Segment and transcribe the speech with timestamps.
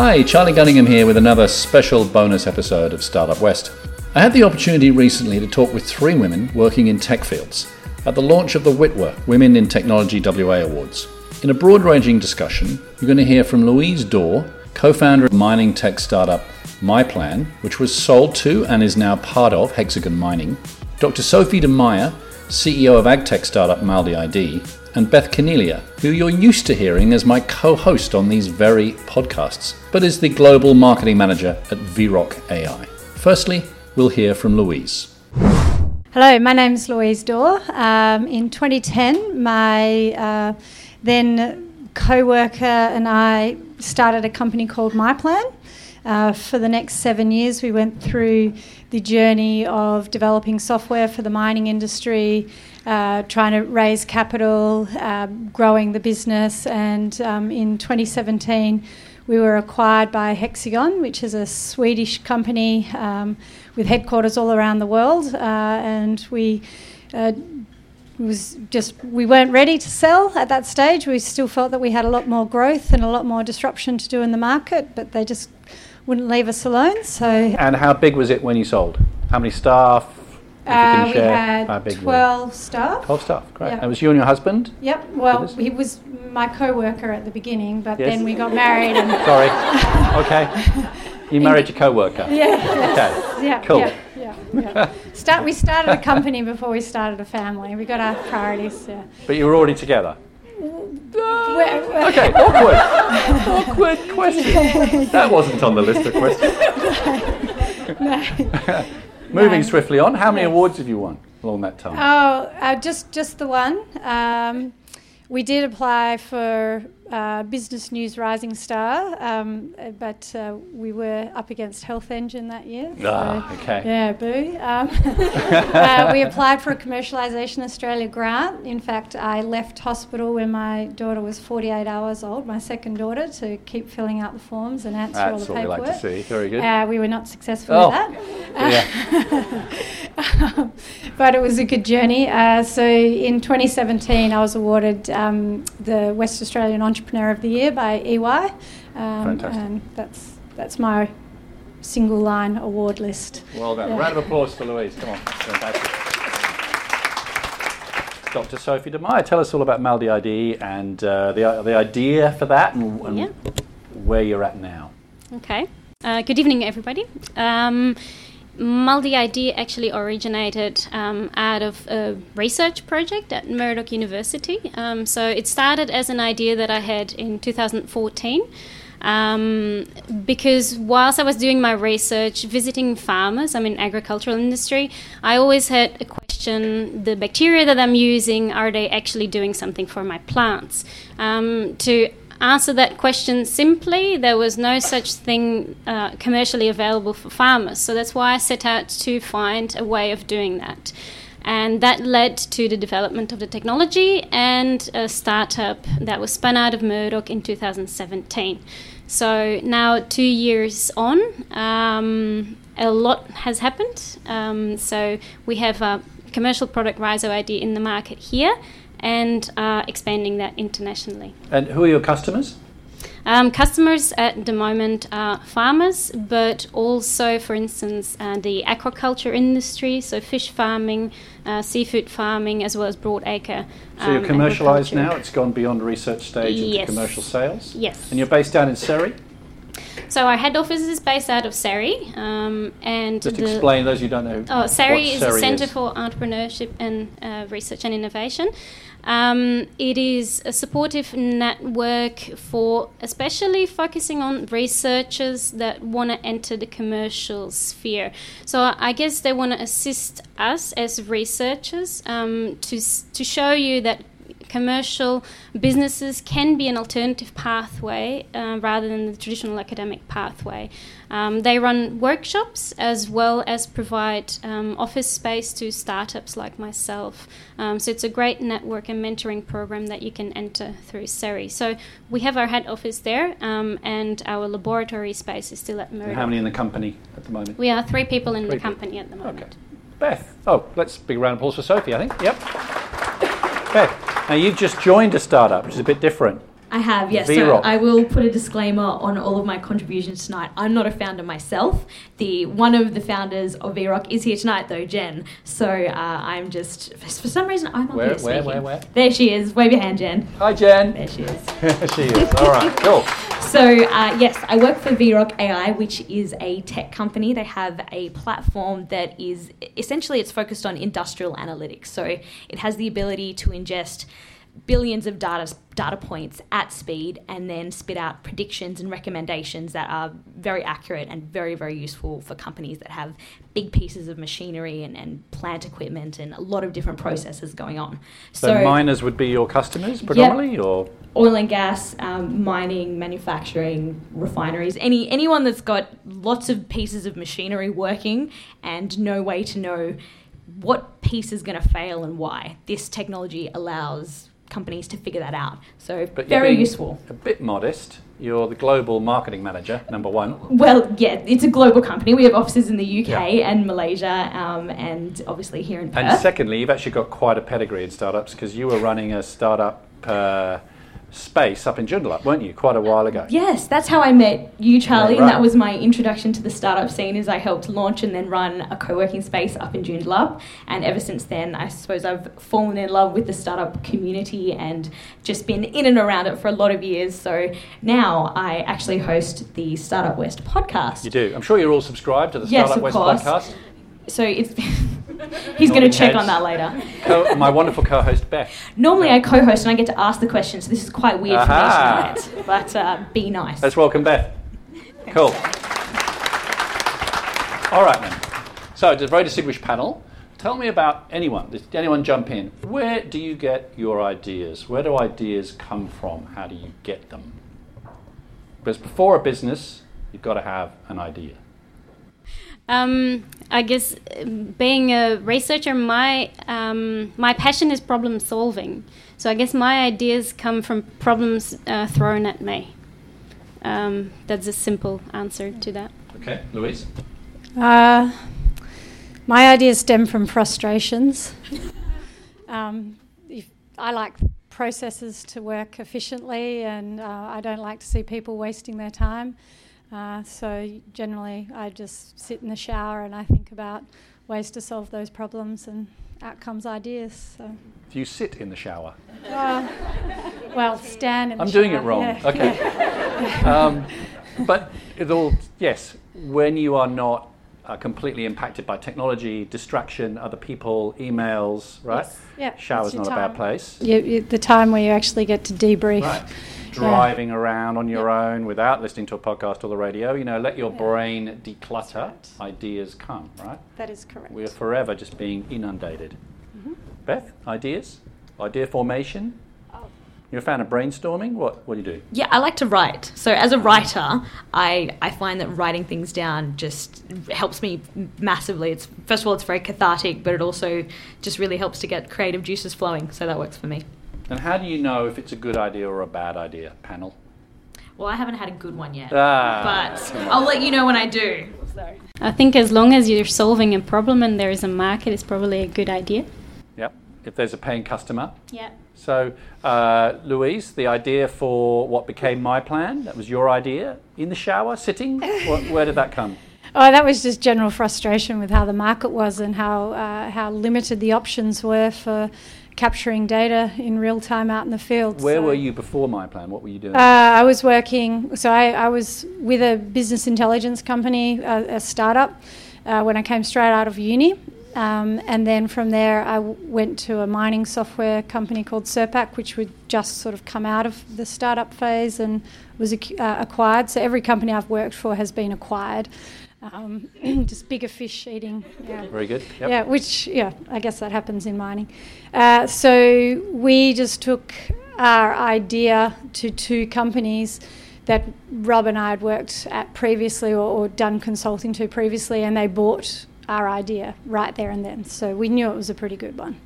[0.00, 3.72] Hi, Charlie Gunningham here with another special bonus episode of Startup West.
[4.14, 7.66] I had the opportunity recently to talk with three women working in tech fields
[8.06, 11.08] at the launch of the WITWA Women in Technology WA Awards.
[11.42, 15.32] In a broad ranging discussion, you're going to hear from Louise Daw, co founder of
[15.32, 16.44] mining tech startup
[16.80, 20.56] MyPlan, which was sold to and is now part of Hexagon Mining,
[21.00, 21.22] Dr.
[21.22, 22.12] Sophie de Meyer,
[22.46, 24.62] CEO of agtech startup Maldi ID,
[24.94, 28.92] and Beth Cornelia, who you're used to hearing as my co host on these very
[29.06, 32.84] podcasts, but is the global marketing manager at VROC AI.
[33.16, 33.62] Firstly,
[33.96, 35.14] we'll hear from Louise.
[36.12, 37.58] Hello, my name is Louise Daw.
[37.72, 40.52] Um, in 2010, my uh,
[41.02, 45.52] then co worker and I started a company called MyPlan.
[46.04, 48.54] Uh, for the next seven years, we went through
[48.90, 52.48] the journey of developing software for the mining industry,
[52.86, 58.82] uh, trying to raise capital, uh, growing the business, and um, in 2017
[59.26, 63.36] we were acquired by Hexagon, which is a Swedish company um,
[63.76, 66.62] with headquarters all around the world, uh, and we.
[67.12, 67.32] Uh,
[68.18, 71.06] was just we weren't ready to sell at that stage.
[71.06, 73.96] We still felt that we had a lot more growth and a lot more disruption
[73.96, 75.50] to do in the market, but they just
[76.08, 77.04] wouldn't leave us alone.
[77.04, 77.26] So.
[77.26, 78.98] And how big was it when you sold?
[79.30, 80.14] How many staff?
[80.66, 83.04] Uh, we had 12 staff.
[83.04, 83.70] 12 staff, great.
[83.70, 83.78] Yep.
[83.80, 84.70] And was you and your husband?
[84.80, 88.10] Yep, well, he was my co worker at the beginning, but yes.
[88.10, 88.96] then we got married.
[88.96, 89.48] and Sorry,
[90.24, 90.90] okay.
[91.30, 92.26] You married your co worker?
[92.30, 92.90] Yeah.
[92.92, 93.46] Okay.
[93.46, 93.78] Yeah, cool.
[93.78, 94.92] Yeah, yeah, yeah.
[95.14, 97.74] Start, we started a company before we started a family.
[97.74, 99.04] We got our priorities, yeah.
[99.26, 100.16] But you were already together?
[100.60, 102.76] Okay, awkward.
[103.68, 105.08] awkward question.
[105.08, 106.54] That wasn't on the list of questions.
[108.00, 108.84] no.
[109.30, 109.66] Moving no.
[109.66, 110.50] swiftly on, how many yes.
[110.52, 111.96] awards have you won along that time?
[111.98, 113.84] Oh, uh, just just the one.
[114.02, 114.72] Um,
[115.28, 121.50] we did apply for uh, Business News Rising Star, um, but uh, we were up
[121.50, 122.94] against Health Engine that year.
[123.00, 123.82] So ah, okay.
[123.84, 124.56] Yeah, boo.
[124.60, 124.90] Um,
[125.74, 128.66] uh, we applied for a Commercialisation Australia grant.
[128.66, 133.28] In fact, I left hospital when my daughter was 48 hours old, my second daughter,
[133.28, 135.86] to keep filling out the forms and answer That's all the paperwork.
[135.86, 136.34] That's what we like to see.
[136.34, 136.60] Very good.
[136.60, 137.88] Uh, we were not successful oh.
[137.88, 139.72] with that.
[140.18, 140.68] Yeah.
[141.16, 142.28] but it was a good journey.
[142.28, 147.48] Uh, so in 2017, I was awarded um, the West Australian Entrepreneur Entrepreneur of the
[147.48, 148.16] Year by EY.
[148.16, 149.62] Um, Fantastic.
[149.62, 151.08] And that's, that's my
[151.80, 153.44] single line award list.
[153.54, 153.90] Well done.
[153.90, 153.98] Yeah.
[153.98, 154.96] Round of applause for Louise.
[154.96, 155.18] Come on.
[155.18, 155.92] Fantastic.
[158.32, 158.58] Dr.
[158.58, 162.46] Sophie de Meyer, tell us all about Maldi ID and uh, the, the idea for
[162.46, 163.28] that and, and yeah.
[164.04, 164.90] where you're at now.
[165.32, 165.66] Okay.
[166.04, 167.06] Uh, good evening, everybody.
[167.36, 167.96] Um,
[168.58, 174.72] Maldi ID actually originated um, out of a research project at Murdoch University.
[174.74, 178.42] Um, so it started as an idea that I had in 2014.
[179.00, 179.86] Um,
[180.26, 184.90] because whilst I was doing my research, visiting farmers, I'm in agricultural industry,
[185.22, 189.86] I always had a question: the bacteria that I'm using, are they actually doing something
[189.86, 190.84] for my plants?
[191.16, 192.10] Um, to
[192.40, 197.78] answer that question simply, there was no such thing uh, commercially available for farmers.
[197.78, 200.92] So that's why I set out to find a way of doing that.
[201.42, 206.56] And that led to the development of the technology and a startup that was spun
[206.56, 208.62] out of Murdoch in 2017.
[209.06, 211.18] So now, two years on,
[211.52, 214.18] um, a lot has happened.
[214.26, 218.54] Um, so we have a commercial product Rhizo ID in the market here,
[219.00, 221.34] and uh, expanding that internationally.
[221.50, 222.56] And who are your customers?
[223.28, 230.00] Um, customers at the moment are farmers, but also, for instance, uh, the aquaculture industry,
[230.00, 231.12] so fish farming,
[231.44, 233.64] uh, seafood farming, as well as broadacre.
[233.64, 233.66] Um,
[233.98, 235.14] so you're commercialised now?
[235.14, 236.80] It's gone beyond research stage yes.
[236.80, 237.74] into commercial sales?
[237.74, 238.10] Yes.
[238.10, 239.14] And you're based down in SERI?
[240.08, 244.08] So our head office is based out of SERI, um, and just explain those who
[244.08, 244.44] don't know.
[244.48, 248.48] Oh, SERI is a centre for entrepreneurship and uh, research and innovation.
[249.04, 256.56] Um, it is a supportive network for especially focusing on researchers that want to enter
[256.56, 258.12] the commercial sphere.
[258.44, 262.80] So I guess they want to assist us as researchers um, to
[263.12, 264.04] to show you that
[264.48, 265.24] commercial
[265.58, 270.70] businesses can be an alternative pathway uh, rather than the traditional academic pathway.
[271.10, 277.26] Um, they run workshops as well as provide um, office space to startups like myself.
[277.58, 281.50] Um, so it's a great network and mentoring program that you can enter through SERI.
[281.50, 281.76] So
[282.10, 286.14] we have our head office there, um, and our laboratory space is still at Murdoch.
[286.14, 287.58] How many in the company at the moment?
[287.58, 289.04] We are three people in three the company people.
[289.04, 289.42] at the moment.
[289.42, 289.56] Okay.
[289.98, 290.36] Beth.
[290.46, 292.12] Oh, let's big round of applause for Sophie, I think.
[292.22, 292.38] Yep.
[293.72, 294.28] Beth.
[294.28, 296.40] Now, you've just joined a startup, which is a bit different.
[296.70, 297.28] I have, yes.
[297.28, 297.34] VROC.
[297.36, 300.50] So I will put a disclaimer on all of my contributions tonight.
[300.56, 301.86] I'm not a founder myself.
[302.18, 305.24] The one of the founders of VROC is here tonight, though, Jen.
[305.44, 308.80] So uh, I'm just for some reason I'm not Where- at where- where- where?
[308.94, 309.54] There she is.
[309.54, 310.26] Wave your hand, Jen.
[310.38, 310.92] Hi, Jen.
[310.92, 311.40] There she is.
[311.94, 312.34] she is.
[312.34, 313.02] All right, cool.
[313.40, 317.32] So uh, yes, I work for VROC AI, which is a tech company.
[317.32, 321.86] They have a platform that is essentially it's focused on industrial analytics.
[321.86, 324.04] So it has the ability to ingest
[324.66, 329.88] billions of data data points at speed and then spit out predictions and recommendations that
[329.88, 333.14] are very accurate and very very useful for companies that have
[333.54, 337.78] big pieces of machinery and, and plant equipment and a lot of different processes going
[337.78, 337.98] on.
[338.32, 340.88] So, miners would be your customers predominantly, or?
[341.16, 347.16] Oil and gas, um, mining, manufacturing, refineries, any anyone that's got lots of pieces of
[347.16, 348.30] machinery working
[348.62, 349.96] and no way to know
[350.56, 352.56] what piece is going to fail and why.
[352.66, 355.58] This technology allows companies to figure that out.
[355.78, 356.98] So but very useful.
[357.08, 358.00] A bit modest.
[358.20, 360.56] You're the global marketing manager, number one.
[360.56, 362.14] Well, yeah, it's a global company.
[362.14, 363.50] We have offices in the UK Yeah.
[363.50, 366.04] and Malaysia, um, and obviously here in Perth.
[366.04, 369.22] And secondly, you've actually got quite a pedigree in startups because you were running a
[369.22, 370.58] startup uh,
[371.10, 373.26] space up in Joondalup, weren't you, quite a while ago?
[373.30, 376.50] Yes, that's how I met you, Charlie, Yeah, and that was my introduction to the
[376.50, 377.16] startup scene.
[377.16, 381.00] Is I helped launch and then run a co-working space up in Joondalup, and ever
[381.00, 384.90] since then, I suppose I've fallen in love with the startup community and
[385.22, 387.14] just been in and around it for a lot of years.
[387.14, 391.04] So now I actually host the Startup West podcast.
[391.04, 391.32] You do.
[391.34, 393.22] I'm sure you're all subscribed to the Yes, Startup West course.
[393.22, 393.54] podcast.
[394.08, 394.54] So it's
[395.58, 396.82] he's going to check on that later.
[397.02, 398.52] Co- my wonderful co-host Beth.
[398.76, 400.64] Normally I co-host and I get to ask the questions.
[400.64, 402.14] So this is quite weird Aha.
[402.14, 403.62] for me tonight, but uh, be nice.
[403.62, 404.32] Let's welcome Beth.
[405.08, 405.34] Cool.
[407.70, 408.20] All right then.
[408.74, 410.02] So it's a very distinguished panel.
[410.38, 411.50] Tell me about anyone.
[411.50, 412.52] Does anyone jump in?
[412.62, 414.68] Where do you get your ideas?
[414.68, 416.26] Where do ideas come from?
[416.26, 417.32] How do you get them?
[418.60, 419.82] Because before a business,
[420.12, 421.34] you've got to have an idea.
[422.68, 423.94] Um, I guess
[424.58, 428.84] being a researcher, my um, my passion is problem solving.
[429.16, 432.74] So I guess my ideas come from problems uh, thrown at me.
[433.62, 435.90] Um, that's a simple answer to that.
[436.16, 436.86] Okay, Louise.
[437.56, 438.12] Uh,
[439.26, 441.32] my ideas stem from frustrations.
[442.48, 442.96] um,
[443.28, 444.14] if I like
[444.50, 449.36] processes to work efficiently, and uh, I don't like to see people wasting their time.
[449.90, 453.84] Uh, so generally, I just sit in the shower and I think about
[454.26, 455.86] ways to solve those problems, and
[456.22, 457.36] outcomes ideas.
[457.36, 457.50] So,
[457.90, 458.94] Do you sit in the shower?
[459.28, 459.66] uh,
[460.54, 462.02] well, stand in the I'm doing it wrong.
[462.02, 462.20] yeah.
[462.24, 463.42] Okay.
[463.44, 463.86] um,
[464.46, 467.28] but it all yes, when you are not
[467.64, 472.04] uh, completely impacted by technology, distraction, other people, emails, right?
[472.04, 472.20] Yes.
[472.38, 473.80] Yeah, Shower's not a bad place.
[473.80, 476.02] You, the time where you actually get to debrief.
[476.02, 476.28] Right.
[476.78, 480.38] Driving around on your own without listening to a podcast or the radio, you know,
[480.38, 483.58] let your brain declutter, ideas come, right?
[483.76, 484.32] That is correct.
[484.32, 486.16] We're forever just being inundated.
[486.56, 486.74] Mm-hmm.
[487.04, 488.00] Beth, ideas?
[488.40, 489.38] Idea formation?
[489.74, 489.86] Oh.
[490.30, 491.32] You're a fan of brainstorming?
[491.32, 492.02] What, what do you do?
[492.12, 493.12] Yeah, I like to write.
[493.14, 494.22] So as a writer,
[494.52, 497.80] I, I find that writing things down just helps me
[498.18, 498.70] massively.
[498.70, 500.84] It's first of all it's very cathartic, but it also
[501.22, 503.10] just really helps to get creative juices flowing.
[503.10, 503.84] So that works for me.
[504.30, 507.14] And how do you know if it's a good idea or a bad idea, panel?
[507.96, 510.96] Well, I haven't had a good one yet, Ah, but I'll let you know when
[510.96, 511.46] I do.
[512.20, 515.22] I think as long as you're solving a problem and there is a market, it's
[515.22, 516.24] probably a good idea.
[516.76, 516.92] Yep.
[517.24, 518.32] If there's a paying customer.
[518.50, 518.70] Yeah.
[518.94, 519.32] So,
[519.64, 524.76] uh, Louise, the idea for what became MyPlan, that was your idea in the shower,
[524.76, 525.20] sitting?
[525.48, 526.36] what, where did that come?
[526.74, 530.50] Oh, that was just general frustration with how the market was and how uh, how
[530.50, 532.30] limited the options were for
[532.78, 535.20] capturing data in real time out in the field.
[535.20, 536.46] Where So, were you before MyPlan?
[536.46, 536.94] What were you doing?
[536.94, 541.80] Uh, I was working, so I, I was with a business intelligence company, a, a
[541.80, 542.40] startup,
[542.86, 544.34] uh, when I came straight out of uni.
[544.76, 549.36] Um, and then from there, I w- went to a mining software company called Serpac,
[549.36, 552.42] which would just sort of come out of the startup phase and
[552.78, 553.90] was ac- uh, acquired.
[553.90, 556.08] So every company I've worked for has been acquired.
[556.60, 557.08] Um,
[557.46, 558.64] just bigger fish eating.
[558.86, 559.06] Yeah.
[559.06, 559.42] Very good.
[559.60, 559.70] Yep.
[559.70, 561.88] Yeah, which yeah, I guess that happens in mining.
[562.34, 564.52] Uh, so we just took
[564.98, 567.60] our idea to two companies
[568.06, 572.56] that Rob and I had worked at previously or, or done consulting to previously, and
[572.56, 575.04] they bought our idea right there and then.
[575.04, 576.56] So we knew it was a pretty good one.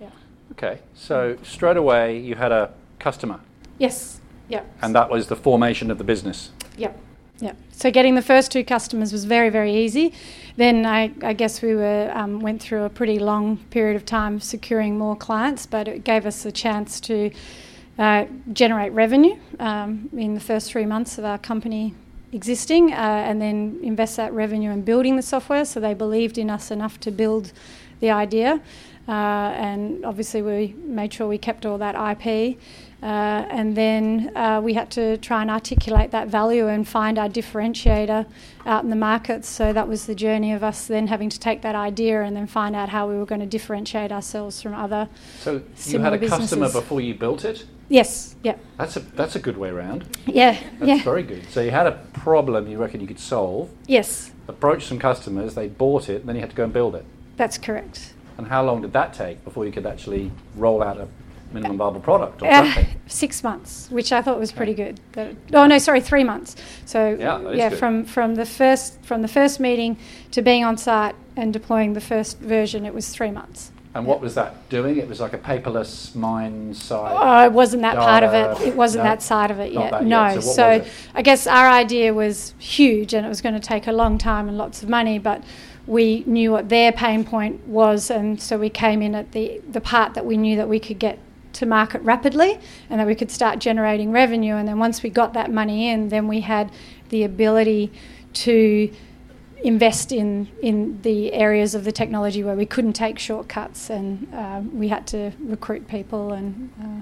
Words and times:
Yeah. 0.00 0.10
Okay. 0.52 0.80
So, 0.94 1.36
straight 1.42 1.76
away, 1.76 2.18
you 2.18 2.34
had 2.34 2.52
a 2.52 2.72
customer, 2.98 3.40
Yes. 3.78 4.20
Yep. 4.48 4.66
and 4.82 4.94
that 4.94 5.10
was 5.10 5.28
the 5.28 5.36
formation 5.36 5.90
of 5.90 5.98
the 5.98 6.04
business. 6.04 6.50
Yep. 6.76 6.98
Yep. 7.40 7.56
So 7.70 7.90
getting 7.90 8.16
the 8.16 8.22
first 8.22 8.50
two 8.50 8.64
customers 8.64 9.12
was 9.12 9.24
very, 9.24 9.48
very 9.48 9.72
easy. 9.72 10.12
Then 10.56 10.84
I, 10.84 11.12
I 11.22 11.34
guess 11.34 11.62
we 11.62 11.74
were 11.76 12.10
um, 12.12 12.40
went 12.40 12.60
through 12.60 12.82
a 12.82 12.90
pretty 12.90 13.20
long 13.20 13.58
period 13.70 13.94
of 13.94 14.04
time 14.04 14.40
securing 14.40 14.98
more 14.98 15.14
clients, 15.14 15.64
but 15.64 15.86
it 15.86 16.02
gave 16.02 16.26
us 16.26 16.44
a 16.44 16.50
chance 16.50 17.00
to 17.02 17.30
uh, 17.96 18.24
generate 18.52 18.92
revenue 18.92 19.36
um, 19.60 20.08
in 20.16 20.34
the 20.34 20.40
first 20.40 20.72
three 20.72 20.86
months 20.86 21.18
of 21.18 21.24
our 21.24 21.38
company 21.38 21.94
existing, 22.32 22.92
uh, 22.92 22.96
and 22.96 23.40
then 23.40 23.78
invest 23.82 24.16
that 24.16 24.32
revenue 24.32 24.70
in 24.70 24.82
building 24.82 25.16
the 25.16 25.22
software. 25.22 25.64
So 25.64 25.80
they 25.80 25.94
believed 25.94 26.38
in 26.38 26.50
us 26.50 26.70
enough 26.70 26.98
to 27.00 27.10
build 27.10 27.52
the 28.00 28.10
idea, 28.10 28.60
and 29.12 30.04
obviously 30.04 30.42
we 30.42 30.74
made 30.84 31.12
sure 31.12 31.26
we 31.28 31.38
kept 31.38 31.64
all 31.66 31.78
that 31.78 31.94
IP. 31.94 32.58
Uh, 33.00 33.06
and 33.50 33.76
then 33.76 34.32
uh, 34.36 34.60
we 34.60 34.74
had 34.74 34.90
to 34.90 35.16
try 35.18 35.40
and 35.40 35.50
articulate 35.52 36.10
that 36.10 36.26
value 36.26 36.66
and 36.66 36.88
find 36.88 37.16
our 37.16 37.28
differentiator 37.28 38.26
out 38.66 38.82
in 38.82 38.90
the 38.90 38.96
markets. 38.96 39.48
So 39.48 39.72
that 39.72 39.86
was 39.86 40.06
the 40.06 40.16
journey 40.16 40.52
of 40.52 40.64
us 40.64 40.86
then 40.88 41.06
having 41.06 41.28
to 41.30 41.38
take 41.38 41.62
that 41.62 41.76
idea 41.76 42.22
and 42.22 42.34
then 42.36 42.48
find 42.48 42.74
out 42.74 42.88
how 42.88 43.08
we 43.08 43.16
were 43.16 43.24
going 43.24 43.40
to 43.40 43.46
differentiate 43.46 44.10
ourselves 44.10 44.60
from 44.60 44.74
other. 44.74 45.08
So 45.38 45.62
you 45.86 46.00
had 46.00 46.12
a 46.12 46.18
businesses. 46.18 46.50
customer 46.50 46.72
before 46.72 47.00
you 47.00 47.14
built 47.14 47.44
it. 47.44 47.66
Yes, 47.88 48.34
yeah, 48.42 48.56
That's 48.76 48.96
a 48.96 49.00
that's 49.00 49.34
a 49.34 49.38
good 49.38 49.56
way 49.56 49.70
around. 49.70 50.04
yeah, 50.26 50.58
That's 50.78 50.86
yeah, 50.98 51.02
very 51.04 51.22
good. 51.22 51.48
So 51.48 51.62
you 51.62 51.70
had 51.70 51.86
a 51.86 51.92
problem 52.12 52.66
you 52.66 52.76
reckon 52.78 53.00
you 53.00 53.06
could 53.06 53.20
solve. 53.20 53.70
yes, 53.86 54.32
Approached 54.48 54.88
some 54.88 54.98
customers, 54.98 55.54
they 55.54 55.68
bought 55.68 56.08
it, 56.10 56.20
and 56.20 56.28
then 56.28 56.34
you 56.36 56.40
had 56.42 56.50
to 56.50 56.56
go 56.56 56.64
and 56.64 56.72
build 56.72 56.94
it. 56.96 57.06
that's 57.38 57.56
correct. 57.56 58.12
And 58.38 58.46
how 58.46 58.62
long 58.64 58.80
did 58.82 58.92
that 58.92 59.12
take 59.12 59.44
before 59.44 59.66
you 59.66 59.72
could 59.72 59.84
actually 59.84 60.30
roll 60.56 60.82
out 60.82 60.96
a 60.96 61.08
minimum 61.52 61.76
viable 61.76 62.00
product 62.00 62.40
or 62.42 62.46
Uh, 62.48 62.64
something? 62.64 62.86
six 63.08 63.42
months, 63.42 63.88
which 63.90 64.12
I 64.12 64.22
thought 64.22 64.38
was 64.38 64.52
pretty 64.52 64.74
good. 64.74 65.00
Oh 65.52 65.66
no, 65.66 65.78
sorry, 65.78 66.00
three 66.00 66.22
months. 66.24 66.54
So 66.84 67.16
Yeah, 67.18 67.50
yeah, 67.50 67.68
from 67.70 68.04
from 68.04 68.36
the 68.36 68.46
first 68.46 69.02
from 69.04 69.22
the 69.22 69.28
first 69.28 69.58
meeting 69.58 69.96
to 70.30 70.40
being 70.40 70.64
on 70.64 70.76
site 70.76 71.16
and 71.36 71.52
deploying 71.52 71.94
the 71.94 72.00
first 72.00 72.38
version, 72.38 72.86
it 72.86 72.94
was 72.94 73.08
three 73.08 73.30
months. 73.32 73.72
And 73.94 74.06
what 74.06 74.20
was 74.20 74.34
that 74.36 74.68
doing? 74.68 74.98
It 74.98 75.08
was 75.08 75.18
like 75.18 75.32
a 75.32 75.38
paperless 75.38 76.14
mine 76.14 76.74
site. 76.74 77.16
Oh, 77.18 77.44
it 77.46 77.52
wasn't 77.52 77.82
that 77.82 77.96
part 77.96 78.22
of 78.22 78.32
it. 78.34 78.68
It 78.68 78.76
wasn't 78.76 79.02
No, 79.02 79.10
that 79.10 79.22
side 79.22 79.50
of 79.50 79.58
it 79.58 79.72
yet. 79.72 80.04
no. 80.04 80.28
yet. 80.28 80.40
So 80.42 80.68
it? 80.68 80.86
I 81.14 81.22
guess 81.22 81.46
our 81.48 81.68
idea 81.68 82.12
was 82.14 82.54
huge 82.58 83.14
and 83.14 83.24
it 83.26 83.28
was 83.28 83.40
going 83.40 83.54
to 83.54 83.66
take 83.66 83.88
a 83.88 83.92
long 83.92 84.18
time 84.18 84.46
and 84.48 84.56
lots 84.58 84.82
of 84.82 84.88
money, 84.88 85.18
but 85.18 85.42
we 85.88 86.22
knew 86.26 86.52
what 86.52 86.68
their 86.68 86.92
pain 86.92 87.24
point 87.24 87.66
was, 87.66 88.10
and 88.10 88.40
so 88.40 88.58
we 88.58 88.68
came 88.70 89.00
in 89.02 89.14
at 89.14 89.32
the 89.32 89.60
the 89.72 89.80
part 89.80 90.14
that 90.14 90.24
we 90.26 90.36
knew 90.36 90.54
that 90.56 90.68
we 90.68 90.78
could 90.78 90.98
get 90.98 91.18
to 91.54 91.66
market 91.66 92.00
rapidly 92.02 92.60
and 92.90 93.00
that 93.00 93.06
we 93.06 93.14
could 93.14 93.30
start 93.30 93.58
generating 93.58 94.12
revenue. 94.12 94.54
And 94.54 94.68
then 94.68 94.78
once 94.78 95.02
we 95.02 95.08
got 95.10 95.32
that 95.32 95.50
money 95.50 95.88
in, 95.88 96.10
then 96.10 96.28
we 96.28 96.40
had 96.42 96.70
the 97.08 97.24
ability 97.24 97.90
to 98.34 98.92
invest 99.64 100.12
in 100.12 100.46
in 100.62 101.00
the 101.02 101.32
areas 101.32 101.74
of 101.74 101.82
the 101.84 101.90
technology 101.92 102.44
where 102.44 102.54
we 102.54 102.66
couldn't 102.66 102.92
take 102.92 103.18
shortcuts, 103.18 103.90
and 103.90 104.28
um, 104.34 104.78
we 104.78 104.88
had 104.88 105.06
to 105.08 105.32
recruit 105.40 105.88
people 105.88 106.32
and. 106.32 106.70
Uh, 106.82 107.00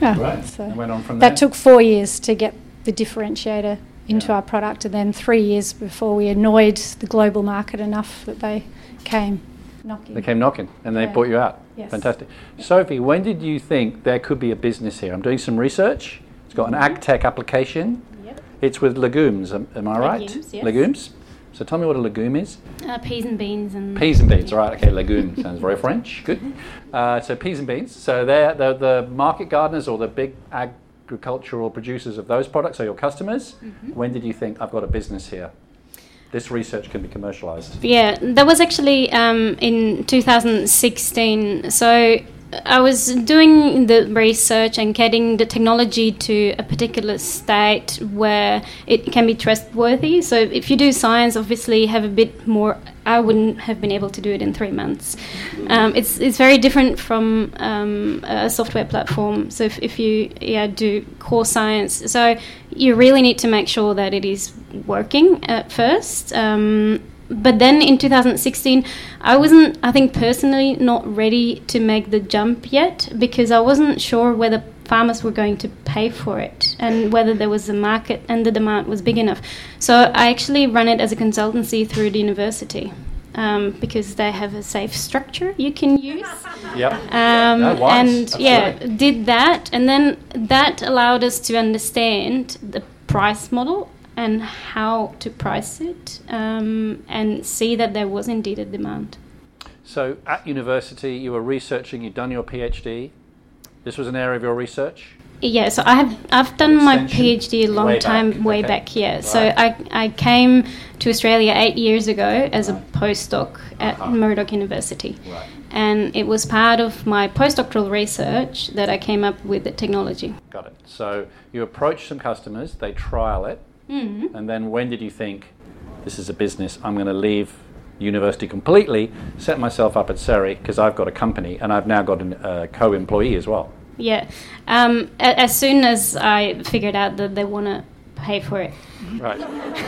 yeah, 0.00 0.18
Right. 0.18 0.44
so 0.44 0.64
And 0.64 0.76
went 0.76 0.90
on 0.90 1.02
from 1.02 1.18
that 1.20 1.28
there. 1.28 1.36
took 1.36 1.54
four 1.54 1.80
years 1.80 2.18
to 2.20 2.34
get 2.34 2.54
the 2.84 2.92
differentiator 2.92 3.78
into 4.12 4.28
Yeah. 4.28 4.36
our 4.36 4.42
product, 4.42 4.84
and 4.84 4.94
then 4.94 5.12
three 5.12 5.40
years 5.40 5.72
before 5.72 6.14
we 6.14 6.28
annoyed 6.28 6.76
the 7.00 7.06
global 7.06 7.42
market 7.42 7.80
enough 7.80 8.24
that 8.26 8.40
they 8.40 8.64
came 9.04 9.40
knocking. 9.84 10.14
They 10.14 10.22
came 10.22 10.38
knocking 10.38 10.68
and 10.84 10.94
they 10.96 11.04
Yeah. 11.04 11.12
bought 11.12 11.28
you 11.28 11.38
out. 11.38 11.58
Yes. 11.76 11.90
Fantastic. 11.90 12.28
Sophie, 12.58 13.00
when 13.00 13.22
did 13.22 13.42
you 13.42 13.58
think 13.58 14.04
there 14.04 14.18
could 14.18 14.38
be 14.38 14.50
a 14.50 14.56
business 14.56 15.00
here? 15.00 15.12
I'm 15.12 15.22
doing 15.22 15.38
some 15.38 15.56
research. 15.56 16.20
It's 16.46 16.54
got 16.54 16.68
an 16.68 16.74
ag 16.74 17.00
tech 17.00 17.24
application. 17.24 18.02
Yep. 18.24 18.40
It's 18.60 18.80
with 18.82 18.96
legumes, 18.98 19.52
am, 19.52 19.66
am 19.74 19.88
I 19.88 19.98
right? 19.98 20.20
Legumes, 20.20 20.54
yes. 20.54 20.64
Legumes. 20.64 21.10
So 21.54 21.64
tell 21.64 21.78
me 21.78 21.86
what 21.86 21.96
a 21.96 21.98
legume 21.98 22.36
is. 22.36 22.58
Uh, 22.88 22.98
peas 22.98 23.24
and 23.26 23.36
beans 23.38 23.74
and 23.74 23.96
Peas 23.96 24.20
and 24.20 24.28
beans, 24.28 24.52
all 24.52 24.58
right. 24.58 24.72
Okay, 24.74 24.90
legume 24.90 25.36
sounds 25.42 25.60
very 25.60 25.76
French. 25.84 26.22
Good. 26.24 26.40
Uh, 26.92 27.20
so 27.20 27.36
peas 27.36 27.58
and 27.58 27.66
beans. 27.68 27.94
So 27.94 28.24
they're, 28.24 28.54
they're 28.54 28.72
the 28.74 29.08
market 29.10 29.48
gardeners 29.50 29.86
or 29.88 29.98
the 29.98 30.08
big 30.08 30.34
agricultural 31.12 31.68
producers 31.68 32.16
of 32.16 32.26
those 32.26 32.48
products 32.48 32.80
are 32.80 32.84
your 32.84 32.94
customers. 32.94 33.56
When 33.92 34.12
did 34.12 34.24
you 34.24 34.32
think 34.32 34.60
I've 34.62 34.70
got 34.70 34.82
a 34.82 34.86
business 34.86 35.28
here? 35.28 35.50
This 36.30 36.50
research 36.50 36.88
can 36.88 37.02
be 37.02 37.08
commercialized. 37.08 37.84
Yeah, 37.84 38.16
that 38.22 38.46
was 38.46 38.60
actually 38.60 39.12
um, 39.12 39.56
in 39.60 40.04
2016. 40.04 41.70
So 41.70 42.16
I 42.66 42.80
was 42.80 43.14
doing 43.14 43.86
the 43.86 44.06
research 44.08 44.78
and 44.78 44.94
getting 44.94 45.38
the 45.38 45.46
technology 45.46 46.12
to 46.12 46.54
a 46.58 46.62
particular 46.62 47.18
state 47.18 47.98
where 48.12 48.62
it 48.86 49.10
can 49.10 49.26
be 49.26 49.34
trustworthy. 49.34 50.20
So 50.20 50.36
if 50.36 50.70
you 50.70 50.76
do 50.76 50.92
science, 50.92 51.36
obviously 51.36 51.86
have 51.86 52.04
a 52.04 52.08
bit 52.08 52.46
more. 52.46 52.76
I 53.06 53.20
wouldn't 53.20 53.58
have 53.60 53.80
been 53.80 53.90
able 53.90 54.10
to 54.10 54.20
do 54.20 54.30
it 54.30 54.42
in 54.42 54.52
three 54.52 54.70
months. 54.70 55.16
Um, 55.68 55.96
it's 55.96 56.20
it's 56.20 56.36
very 56.36 56.58
different 56.58 56.98
from 56.98 57.52
um, 57.56 58.22
a 58.24 58.50
software 58.50 58.84
platform. 58.84 59.50
So 59.50 59.64
if, 59.64 59.78
if 59.80 59.98
you 59.98 60.30
yeah 60.40 60.66
do 60.66 61.04
core 61.18 61.44
science, 61.46 62.12
so 62.12 62.36
you 62.70 62.94
really 62.94 63.22
need 63.22 63.38
to 63.38 63.48
make 63.48 63.66
sure 63.66 63.94
that 63.94 64.14
it 64.14 64.24
is 64.24 64.52
working 64.86 65.42
at 65.44 65.72
first. 65.72 66.32
Um, 66.32 67.02
but 67.30 67.58
then 67.58 67.80
in 67.80 67.96
2016 67.98 68.84
i 69.20 69.36
wasn't 69.36 69.78
i 69.82 69.90
think 69.92 70.12
personally 70.12 70.74
not 70.76 71.06
ready 71.16 71.60
to 71.66 71.80
make 71.80 72.10
the 72.10 72.20
jump 72.20 72.72
yet 72.72 73.10
because 73.18 73.50
i 73.50 73.60
wasn't 73.60 74.00
sure 74.00 74.32
whether 74.34 74.62
farmers 74.84 75.22
were 75.22 75.30
going 75.30 75.56
to 75.56 75.68
pay 75.86 76.10
for 76.10 76.38
it 76.38 76.76
and 76.78 77.12
whether 77.12 77.32
there 77.32 77.48
was 77.48 77.68
a 77.68 77.72
market 77.72 78.20
and 78.28 78.44
the 78.44 78.50
demand 78.50 78.86
was 78.86 79.00
big 79.00 79.16
enough. 79.16 79.40
So 79.78 79.94
i 80.22 80.28
actually 80.28 80.66
run 80.66 80.86
it 80.86 81.00
as 81.00 81.12
a 81.12 81.16
consultancy 81.16 81.88
through 81.88 82.10
the 82.10 82.18
university 82.18 82.92
um, 83.34 83.70
because 83.80 84.16
they 84.16 84.30
have 84.30 84.54
a 84.54 84.62
safe 84.62 84.94
structure 84.94 85.54
you 85.56 85.72
can 85.72 85.98
use. 85.98 86.26
Yep. 86.76 86.92
um, 87.12 87.62
and 87.82 88.34
yeah, 88.38 88.72
did 89.04 89.26
that, 89.26 89.68
and 89.74 89.86
then 89.86 90.16
that 90.34 90.80
allowed 90.80 91.22
us 91.22 91.38
to 91.40 91.58
understand 91.58 92.56
the 92.62 92.82
price 93.06 93.52
model 93.52 93.90
and 94.16 94.42
how 94.42 95.14
to 95.20 95.30
price 95.30 95.80
it, 95.80 96.20
um, 96.28 97.02
and 97.08 97.44
see 97.46 97.76
that 97.76 97.94
there 97.94 98.08
was 98.08 98.28
indeed 98.28 98.58
a 98.58 98.64
demand. 98.64 99.16
So 99.84 100.16
at 100.26 100.46
university, 100.46 101.16
you 101.16 101.32
were 101.32 101.42
researching. 101.42 102.02
You'd 102.02 102.14
done 102.14 102.30
your 102.30 102.42
PhD. 102.44 103.10
This 103.84 103.98
was 103.98 104.06
an 104.06 104.16
area 104.16 104.36
of 104.36 104.42
your 104.42 104.54
research. 104.54 105.16
Yeah, 105.40 105.70
so 105.70 105.82
I 105.84 105.96
have 105.96 106.26
I've 106.30 106.56
done 106.56 106.76
my 106.84 106.98
PhD 106.98 107.64
a 107.64 107.66
long 107.66 107.86
Way 107.86 107.98
time, 107.98 108.30
back, 108.30 108.44
way 108.44 108.58
okay. 108.60 108.68
back. 108.68 108.94
Yeah, 108.94 109.20
so 109.22 109.52
I 109.56 109.74
I 109.90 110.08
came 110.10 110.64
to 111.00 111.10
Australia 111.10 111.52
eight 111.56 111.76
years 111.76 112.06
ago 112.06 112.48
as 112.52 112.68
a 112.68 112.74
postdoc 112.92 113.58
at 113.80 113.98
Uh-huh. 113.98 114.10
Murdoch 114.12 114.52
University. 114.52 115.16
Right. 115.28 115.48
And 115.72 116.14
it 116.14 116.28
was 116.28 116.46
part 116.46 116.78
of 116.78 117.06
my 117.06 117.26
postdoctoral 117.26 117.90
research 117.90 118.68
that 118.68 118.88
I 118.88 118.98
came 118.98 119.24
up 119.24 119.44
with 119.44 119.64
the 119.64 119.72
technology. 119.72 120.34
Got 120.50 120.66
it. 120.66 120.76
So 120.86 121.26
you 121.52 121.62
approach 121.64 122.06
some 122.06 122.20
customers. 122.20 122.74
They 122.74 122.92
trial 122.92 123.44
it, 123.46 123.58
Mm-hmm. 123.92 124.34
and 124.34 124.48
then 124.48 124.70
when 124.70 124.88
did 124.88 125.00
you 125.02 125.10
think 125.10 125.52
this 126.04 126.18
is 126.18 126.28
a 126.28 126.32
business? 126.34 126.78
I'm 126.82 126.94
going 126.94 127.06
to 127.06 127.12
leave 127.12 127.52
university 127.98 128.48
completely, 128.48 129.12
set 129.38 129.58
myself 129.58 129.96
up 129.96 130.08
at 130.10 130.16
SERI 130.18 130.54
because 130.56 130.78
I've 130.78 130.96
got 130.96 131.08
a 131.08 131.12
company 131.12 131.58
and 131.60 131.72
I've 131.72 131.86
now 131.86 132.02
got 132.02 132.22
a 132.22 132.48
uh, 132.48 132.66
co-employee 132.68 133.36
as 133.36 133.46
well. 133.46 133.70
Yeah. 133.98 134.28
Um, 134.66 135.10
a- 135.20 135.38
as 135.40 135.56
soon 135.56 135.84
as 135.84 136.16
I 136.16 136.62
figured 136.62 136.96
out 136.96 137.16
that 137.18 137.34
they 137.34 137.44
want 137.44 137.66
to 137.66 137.84
pay 138.22 138.40
for 138.40 138.60
it, 138.60 138.72
Right. 139.18 139.40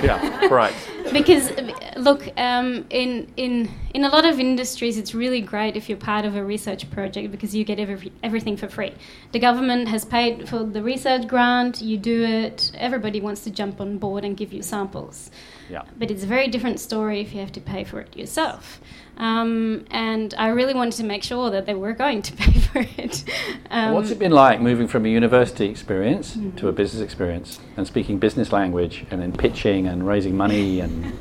Yeah. 0.03 0.47
Right. 0.47 0.75
because 1.12 1.53
look, 1.97 2.29
um, 2.37 2.85
in 2.91 3.33
in 3.37 3.71
in 3.95 4.05
a 4.05 4.09
lot 4.09 4.25
of 4.25 4.41
industries, 4.41 4.99
it's 4.99 5.14
really 5.14 5.41
great 5.41 5.76
if 5.76 5.88
you're 5.88 5.99
part 5.99 6.25
of 6.25 6.37
a 6.37 6.45
research 6.45 6.91
project 6.91 7.31
because 7.31 7.55
you 7.55 7.64
get 7.64 7.79
every, 7.79 8.12
everything 8.23 8.57
for 8.57 8.69
free. 8.69 8.93
The 9.33 9.38
government 9.38 9.88
has 9.88 10.05
paid 10.05 10.49
for 10.49 10.64
the 10.64 10.83
research 10.83 11.26
grant. 11.29 11.81
You 11.81 11.97
do 11.97 12.25
it. 12.25 12.73
Everybody 12.75 13.21
wants 13.21 13.45
to 13.45 13.50
jump 13.50 13.81
on 13.81 13.99
board 13.99 14.25
and 14.25 14.37
give 14.37 14.53
you 14.53 14.62
samples. 14.62 15.31
Yeah. 15.71 15.83
But 15.99 16.11
it's 16.11 16.25
a 16.25 16.26
very 16.26 16.49
different 16.49 16.81
story 16.81 17.21
if 17.21 17.33
you 17.33 17.41
have 17.41 17.53
to 17.53 17.61
pay 17.61 17.85
for 17.85 18.00
it 18.00 18.17
yourself. 18.17 18.81
Um, 19.16 19.85
and 19.90 20.35
I 20.37 20.49
really 20.49 20.75
wanted 20.75 20.97
to 20.97 21.04
make 21.04 21.23
sure 21.23 21.50
that 21.50 21.66
they 21.66 21.75
were 21.75 21.92
going 21.92 22.23
to 22.23 22.33
pay 22.37 22.52
for 22.61 22.87
it. 22.99 23.25
Um, 23.71 23.94
What's 23.94 24.11
it 24.11 24.18
been 24.18 24.33
like 24.33 24.61
moving 24.61 24.88
from 24.88 25.06
a 25.06 25.09
university 25.09 25.66
experience 25.66 26.37
to 26.56 26.68
a 26.68 26.73
business 26.73 27.02
experience 27.02 27.61
and 27.76 27.87
speaking 27.87 28.18
business 28.18 28.52
language 28.52 29.06
and 29.11 29.21
then 29.21 29.33
pitching 29.33 29.87
and 29.87 30.06
raising 30.06 30.37
money 30.37 30.80
and 30.85 31.12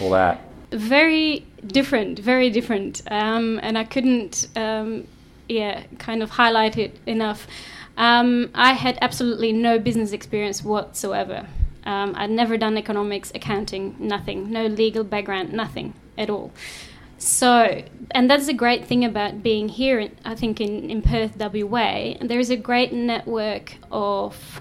all 0.00 0.10
that? 0.10 0.40
very 0.70 1.46
different, 1.66 2.18
very 2.18 2.50
different. 2.50 3.02
Um, 3.10 3.58
and 3.62 3.78
I 3.78 3.84
couldn't, 3.84 4.48
um, 4.56 5.06
yeah, 5.48 5.84
kind 5.98 6.22
of 6.22 6.30
highlight 6.30 6.76
it 6.76 6.98
enough. 7.06 7.46
Um, 7.96 8.50
I 8.54 8.74
had 8.74 8.98
absolutely 9.00 9.52
no 9.52 9.78
business 9.78 10.12
experience 10.12 10.62
whatsoever. 10.62 11.46
Um, 11.84 12.14
I'd 12.16 12.30
never 12.30 12.56
done 12.56 12.76
economics, 12.76 13.32
accounting, 13.34 13.96
nothing, 13.98 14.50
no 14.50 14.66
legal 14.66 15.04
background, 15.04 15.52
nothing 15.52 15.94
at 16.16 16.28
all. 16.28 16.52
So, 17.18 17.82
and 18.12 18.30
that's 18.30 18.46
the 18.46 18.52
great 18.54 18.84
thing 18.86 19.04
about 19.04 19.42
being 19.42 19.68
here, 19.68 19.98
in- 19.98 20.16
I 20.24 20.34
think, 20.34 20.60
in, 20.60 20.88
in 20.88 21.02
Perth, 21.02 21.36
WA. 21.36 22.14
There 22.20 22.38
is 22.38 22.50
a 22.50 22.56
great 22.56 22.92
network 22.92 23.74
of 23.90 24.60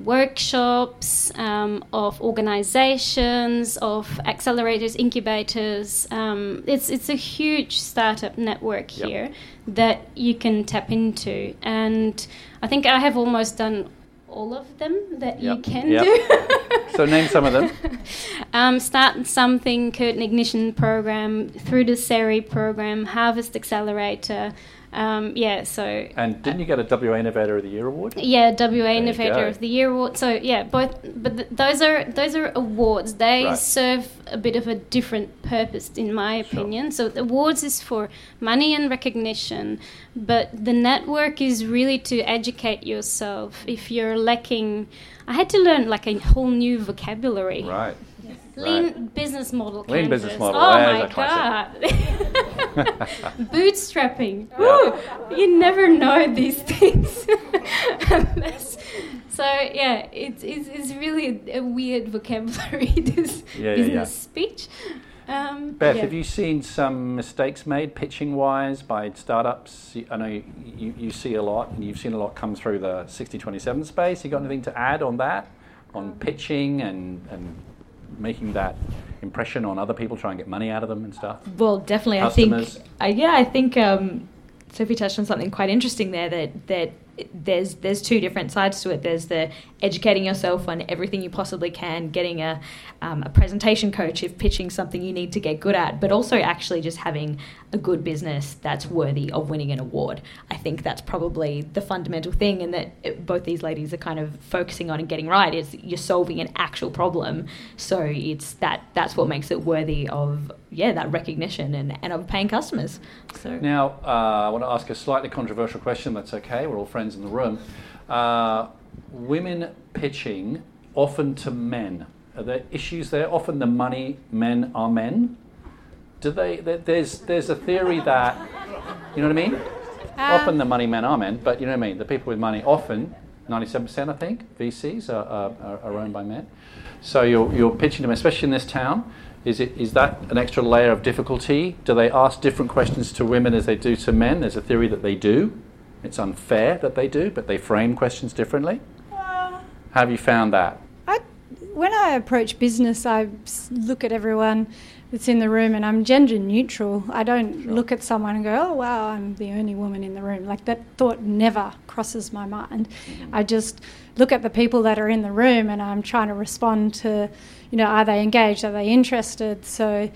workshops, 0.00 1.30
um, 1.36 1.84
of 1.92 2.20
organizations, 2.22 3.76
of 3.78 4.06
accelerators, 4.24 4.96
incubators. 4.98 6.08
Um, 6.10 6.64
it's 6.66 6.88
it's 6.88 7.08
a 7.10 7.14
huge 7.14 7.78
startup 7.78 8.38
network 8.38 8.96
Yep. 8.96 9.08
here 9.08 9.30
that 9.68 9.98
you 10.14 10.34
can 10.34 10.64
tap 10.64 10.90
into, 10.90 11.54
and 11.62 12.26
I 12.62 12.66
think 12.66 12.86
I 12.86 12.98
have 12.98 13.16
almost 13.16 13.58
done 13.58 13.90
all 14.30 14.54
of 14.54 14.78
them 14.78 14.98
that 15.18 15.40
you 15.42 15.58
can 15.58 15.90
Yep. 15.90 16.04
do. 16.04 16.36
So 16.96 17.04
name 17.06 17.28
some 17.28 17.44
of 17.46 17.52
them. 17.52 17.70
um, 18.52 18.78
start 18.80 19.26
something, 19.26 19.90
Curtin 19.92 20.20
Ignition 20.20 20.72
program 20.74 21.48
through 21.48 21.84
the 21.84 21.96
SERI 21.96 22.40
program, 22.42 23.06
Harvest 23.06 23.56
Accelerator. 23.56 24.52
Um, 24.92 25.36
yeah, 25.36 25.62
so 25.62 25.84
And 26.16 26.42
didn't 26.42 26.58
you 26.60 26.66
get 26.66 26.78
a 26.80 26.82
WA 26.82 27.16
Innovator 27.16 27.56
of 27.56 27.62
the 27.62 27.68
Year 27.68 27.86
award? 27.86 28.14
yeah, 28.16 28.50
WA 28.58 28.66
you 28.68 28.84
Innovator 28.84 29.46
of 29.46 29.60
the 29.60 29.68
Year 29.68 29.88
award. 29.90 30.16
So 30.16 30.30
yeah, 30.30 30.64
both, 30.64 30.98
but 31.16 31.36
th- 31.36 31.48
those 31.52 31.80
are 31.80 32.04
those 32.04 32.34
are 32.34 32.50
awards. 32.56 33.14
They 33.14 33.44
Right. 33.44 33.56
serve 33.58 34.10
a 34.26 34.36
bit 34.36 34.56
of 34.56 34.66
a 34.66 34.74
different 34.74 35.42
purpose, 35.42 35.90
in 35.96 36.12
my 36.12 36.42
Sure. 36.42 36.60
opinion. 36.60 36.90
So 36.90 37.08
the 37.08 37.20
awards 37.20 37.62
is 37.62 37.80
for 37.80 38.08
money 38.40 38.74
and 38.74 38.90
recognition, 38.90 39.78
but 40.16 40.48
the 40.52 40.72
network 40.72 41.40
is 41.40 41.64
really 41.64 41.98
to 42.10 42.20
educate 42.22 42.84
yourself. 42.84 43.62
If 43.68 43.90
you're 43.92 44.16
lacking, 44.18 44.88
I 45.28 45.34
had 45.34 45.48
to 45.50 45.58
learn 45.58 45.88
like 45.88 46.06
a 46.08 46.14
whole 46.18 46.50
new 46.50 46.78
vocabulary. 46.80 47.62
Right. 47.62 47.94
Lean 48.60 48.84
Right. 48.84 49.14
business 49.14 49.52
model. 49.52 49.84
Lean 49.88 50.02
canvas. 50.04 50.22
business 50.22 50.38
model, 50.38 50.60
Oh 50.60 50.72
there's 50.72 51.10
my 51.10 51.14
god. 51.14 53.08
Bootstrapping. 53.52 54.48
Yeah. 54.58 55.36
You 55.36 55.58
never 55.58 55.88
know 55.88 56.32
these 56.34 56.62
things. 56.72 57.26
So 59.28 59.44
yeah, 59.44 60.08
it's, 60.12 60.42
it's 60.42 60.68
it's 60.68 60.92
really 60.94 61.40
a 61.52 61.60
weird 61.62 62.08
vocabulary. 62.08 62.86
This 63.00 63.42
Yeah, 63.56 63.70
yeah, 63.70 63.76
business 63.76 63.94
yeah. 63.94 64.04
speech. 64.04 64.68
Um, 65.28 65.72
Beth, 65.72 65.94
yeah. 65.96 66.02
have 66.02 66.12
you 66.12 66.24
seen 66.24 66.60
some 66.60 67.14
mistakes 67.14 67.64
made 67.64 67.94
pitching 67.94 68.34
wise 68.34 68.82
by 68.82 69.12
startups? 69.12 69.96
I 70.10 70.16
know 70.16 70.26
you, 70.26 70.42
you, 70.76 70.94
you 70.98 71.10
see 71.12 71.34
a 71.36 71.42
lot 71.42 71.70
and 71.70 71.84
you've 71.84 72.00
seen 72.00 72.12
a 72.14 72.18
lot 72.18 72.34
come 72.34 72.56
through 72.56 72.80
the 72.80 73.06
6027 73.06 73.84
space. 73.84 74.24
You 74.24 74.30
got 74.30 74.40
anything 74.40 74.62
to 74.62 74.76
add 74.76 75.02
on 75.02 75.18
that? 75.18 75.46
On 75.94 76.14
pitching 76.16 76.82
and, 76.82 77.24
and 77.30 77.54
making 78.18 78.52
that 78.54 78.76
impression 79.22 79.64
on 79.64 79.78
other 79.78 79.94
people, 79.94 80.16
try 80.16 80.30
and 80.30 80.38
get 80.38 80.48
money 80.48 80.70
out 80.70 80.82
of 80.82 80.88
them 80.88 81.04
and 81.04 81.14
stuff? 81.14 81.46
Well, 81.56 81.78
definitely. 81.78 82.18
Customers. 82.18 82.76
I 82.76 82.80
think. 82.80 82.88
Uh, 83.00 83.20
yeah, 83.22 83.32
I 83.32 83.44
think 83.44 83.76
um, 83.76 84.28
Sophie 84.72 84.94
touched 84.94 85.18
on 85.18 85.26
something 85.26 85.50
quite 85.50 85.70
interesting 85.70 86.10
there. 86.10 86.28
That 86.28 86.66
that 86.68 86.92
there's 87.34 87.76
there's 87.76 88.02
two 88.02 88.20
different 88.20 88.52
sides 88.52 88.80
to 88.82 88.90
it. 88.90 89.02
There's 89.02 89.26
the 89.26 89.50
educating 89.82 90.24
yourself 90.24 90.68
on 90.68 90.84
everything 90.88 91.22
you 91.22 91.30
possibly 91.30 91.70
can, 91.70 92.10
getting 92.10 92.40
a 92.42 92.60
um, 93.02 93.22
a 93.22 93.30
presentation 93.30 93.90
coach 93.92 94.22
if 94.22 94.38
pitching 94.38 94.70
something 94.70 95.02
you 95.02 95.12
need 95.12 95.32
to 95.32 95.40
get 95.40 95.60
good 95.60 95.74
at, 95.74 96.00
but 96.00 96.12
also 96.12 96.38
actually 96.38 96.80
just 96.80 96.98
having 96.98 97.38
a 97.72 97.78
good 97.78 98.02
business 98.04 98.54
that's 98.62 98.86
worthy 98.86 99.30
of 99.32 99.50
winning 99.50 99.72
an 99.72 99.80
award. 99.80 100.20
I 100.50 100.56
think 100.56 100.82
that's 100.82 101.00
probably 101.00 101.62
the 101.72 101.80
fundamental 101.80 102.32
thing, 102.32 102.62
and 102.62 102.74
that 102.74 102.92
it, 103.02 103.26
both 103.26 103.44
these 103.44 103.62
ladies 103.62 103.92
are 103.92 103.98
kind 103.98 104.18
of 104.18 104.38
focusing 104.40 104.90
on 104.90 105.00
and 105.00 105.08
getting 105.08 105.26
right. 105.26 105.54
Is 105.54 105.74
you're 105.74 105.98
solving 105.98 106.40
an 106.40 106.52
actual 106.56 106.90
problem, 106.90 107.46
so 107.76 108.00
it's 108.02 108.54
that 108.54 108.84
that's 108.94 109.16
what 109.16 109.28
makes 109.28 109.50
it 109.50 109.62
worthy 109.62 110.08
of 110.08 110.52
yeah 110.70 110.92
that 110.92 111.10
recognition 111.12 111.74
and, 111.74 111.98
and 112.02 112.12
of 112.12 112.26
paying 112.26 112.48
customers. 112.48 113.00
So 113.34 113.58
Now, 113.58 113.98
uh, 114.04 114.46
I 114.46 114.48
want 114.50 114.62
to 114.64 114.68
ask 114.68 114.88
a 114.90 114.94
slightly 114.94 115.28
controversial 115.28 115.80
question. 115.80 116.14
That's 116.14 116.32
okay. 116.34 116.66
We're 116.66 116.76
all 116.78 116.86
friends 116.86 117.14
in 117.16 117.22
the 117.22 117.28
room. 117.28 117.58
Uh, 118.08 118.68
women 119.12 119.70
pitching 119.94 120.62
often 120.94 121.34
to 121.36 121.50
men. 121.50 122.06
Are 122.36 122.42
there 122.42 122.62
issues 122.70 123.10
there? 123.10 123.32
Often 123.32 123.58
the 123.58 123.66
money 123.66 124.16
men 124.30 124.70
are 124.74 124.88
men. 124.90 125.36
Do 126.20 126.30
they? 126.30 126.56
There's 126.58 127.20
there's 127.20 127.48
a 127.50 127.56
theory 127.56 128.00
that 128.00 128.36
you 129.16 129.22
know 129.22 129.28
what 129.28 129.38
I 129.38 129.48
mean. 129.48 129.58
often 130.16 130.58
the 130.58 130.64
money 130.64 130.86
men 130.86 131.04
are 131.04 131.16
men, 131.18 131.40
but 131.42 131.60
you 131.60 131.66
know 131.66 131.72
what 131.72 131.84
I 131.84 131.88
mean. 131.88 131.98
The 131.98 132.04
people 132.04 132.26
with 132.26 132.38
money 132.38 132.62
often, 132.62 133.14
97% 133.48 134.08
I 134.08 134.12
think, 134.12 134.58
VCs 134.58 135.08
are, 135.08 135.24
are, 135.24 135.52
are- 135.62 135.78
are 135.82 135.98
owned 135.98 136.12
by 136.12 136.22
men. 136.22 136.46
So 137.00 137.22
you're, 137.22 137.50
you're 137.54 137.74
pitching 137.74 138.02
them, 138.02 138.10
especially 138.10 138.46
in 138.46 138.50
this 138.50 138.66
town. 138.66 139.10
Is 139.44 139.58
it 139.58 139.76
is 139.76 139.94
that 139.94 140.30
an 140.30 140.36
extra 140.36 140.62
layer 140.62 140.92
of 140.92 141.02
difficulty? 141.02 141.76
Do 141.84 141.94
they 141.94 142.10
ask 142.10 142.40
different 142.40 142.70
questions 142.70 143.12
to 143.12 143.24
women 143.24 143.54
as 143.54 143.66
they 143.66 143.76
do 143.76 143.96
to 143.96 144.12
men? 144.12 144.40
There's 144.40 144.56
a 144.56 144.60
theory 144.60 144.88
that 144.88 145.02
they 145.02 145.14
do. 145.14 145.60
It's 146.02 146.18
unfair 146.18 146.78
that 146.78 146.94
they 146.94 147.08
do, 147.08 147.30
but 147.30 147.46
they 147.46 147.58
frame 147.58 147.96
questions 147.96 148.32
differently. 148.32 148.80
How 149.10 150.00
have 150.00 150.10
you 150.10 150.18
found 150.18 150.52
that? 150.52 150.80
I, 151.08 151.20
when 151.74 151.92
I 151.92 152.10
approach 152.10 152.58
business, 152.58 153.04
I 153.04 153.28
look 153.70 154.04
at 154.04 154.12
everyone 154.12 154.68
that's 155.10 155.26
in 155.28 155.40
the 155.40 155.50
room 155.50 155.74
and 155.74 155.84
I'm 155.84 156.04
gender 156.04 156.38
neutral. 156.38 157.04
I 157.10 157.22
don't 157.24 157.64
Sure. 157.64 157.72
look 157.72 157.90
at 157.92 158.02
someone 158.02 158.36
and 158.36 158.44
go, 158.44 158.68
oh, 158.68 158.72
wow, 158.74 159.08
I'm 159.08 159.34
the 159.36 159.50
only 159.50 159.74
woman 159.74 160.04
in 160.04 160.14
the 160.14 160.22
room. 160.22 160.46
Like 160.46 160.64
that 160.66 160.82
thought 160.96 161.20
never 161.20 161.72
crosses 161.86 162.32
my 162.32 162.46
mind. 162.46 162.88
I 163.32 163.42
just 163.42 163.80
look 164.16 164.30
at 164.30 164.42
the 164.42 164.50
people 164.50 164.82
that 164.82 164.98
are 164.98 165.08
in 165.08 165.22
the 165.22 165.32
room 165.32 165.68
and 165.68 165.82
I'm 165.82 166.02
trying 166.02 166.28
to 166.28 166.34
respond 166.34 166.94
to, 166.94 167.28
you 167.70 167.76
know, 167.78 167.86
are 167.86 168.04
they 168.04 168.22
engaged? 168.22 168.64
Are 168.64 168.72
they 168.72 168.88
interested? 168.88 169.64
So 169.64 170.10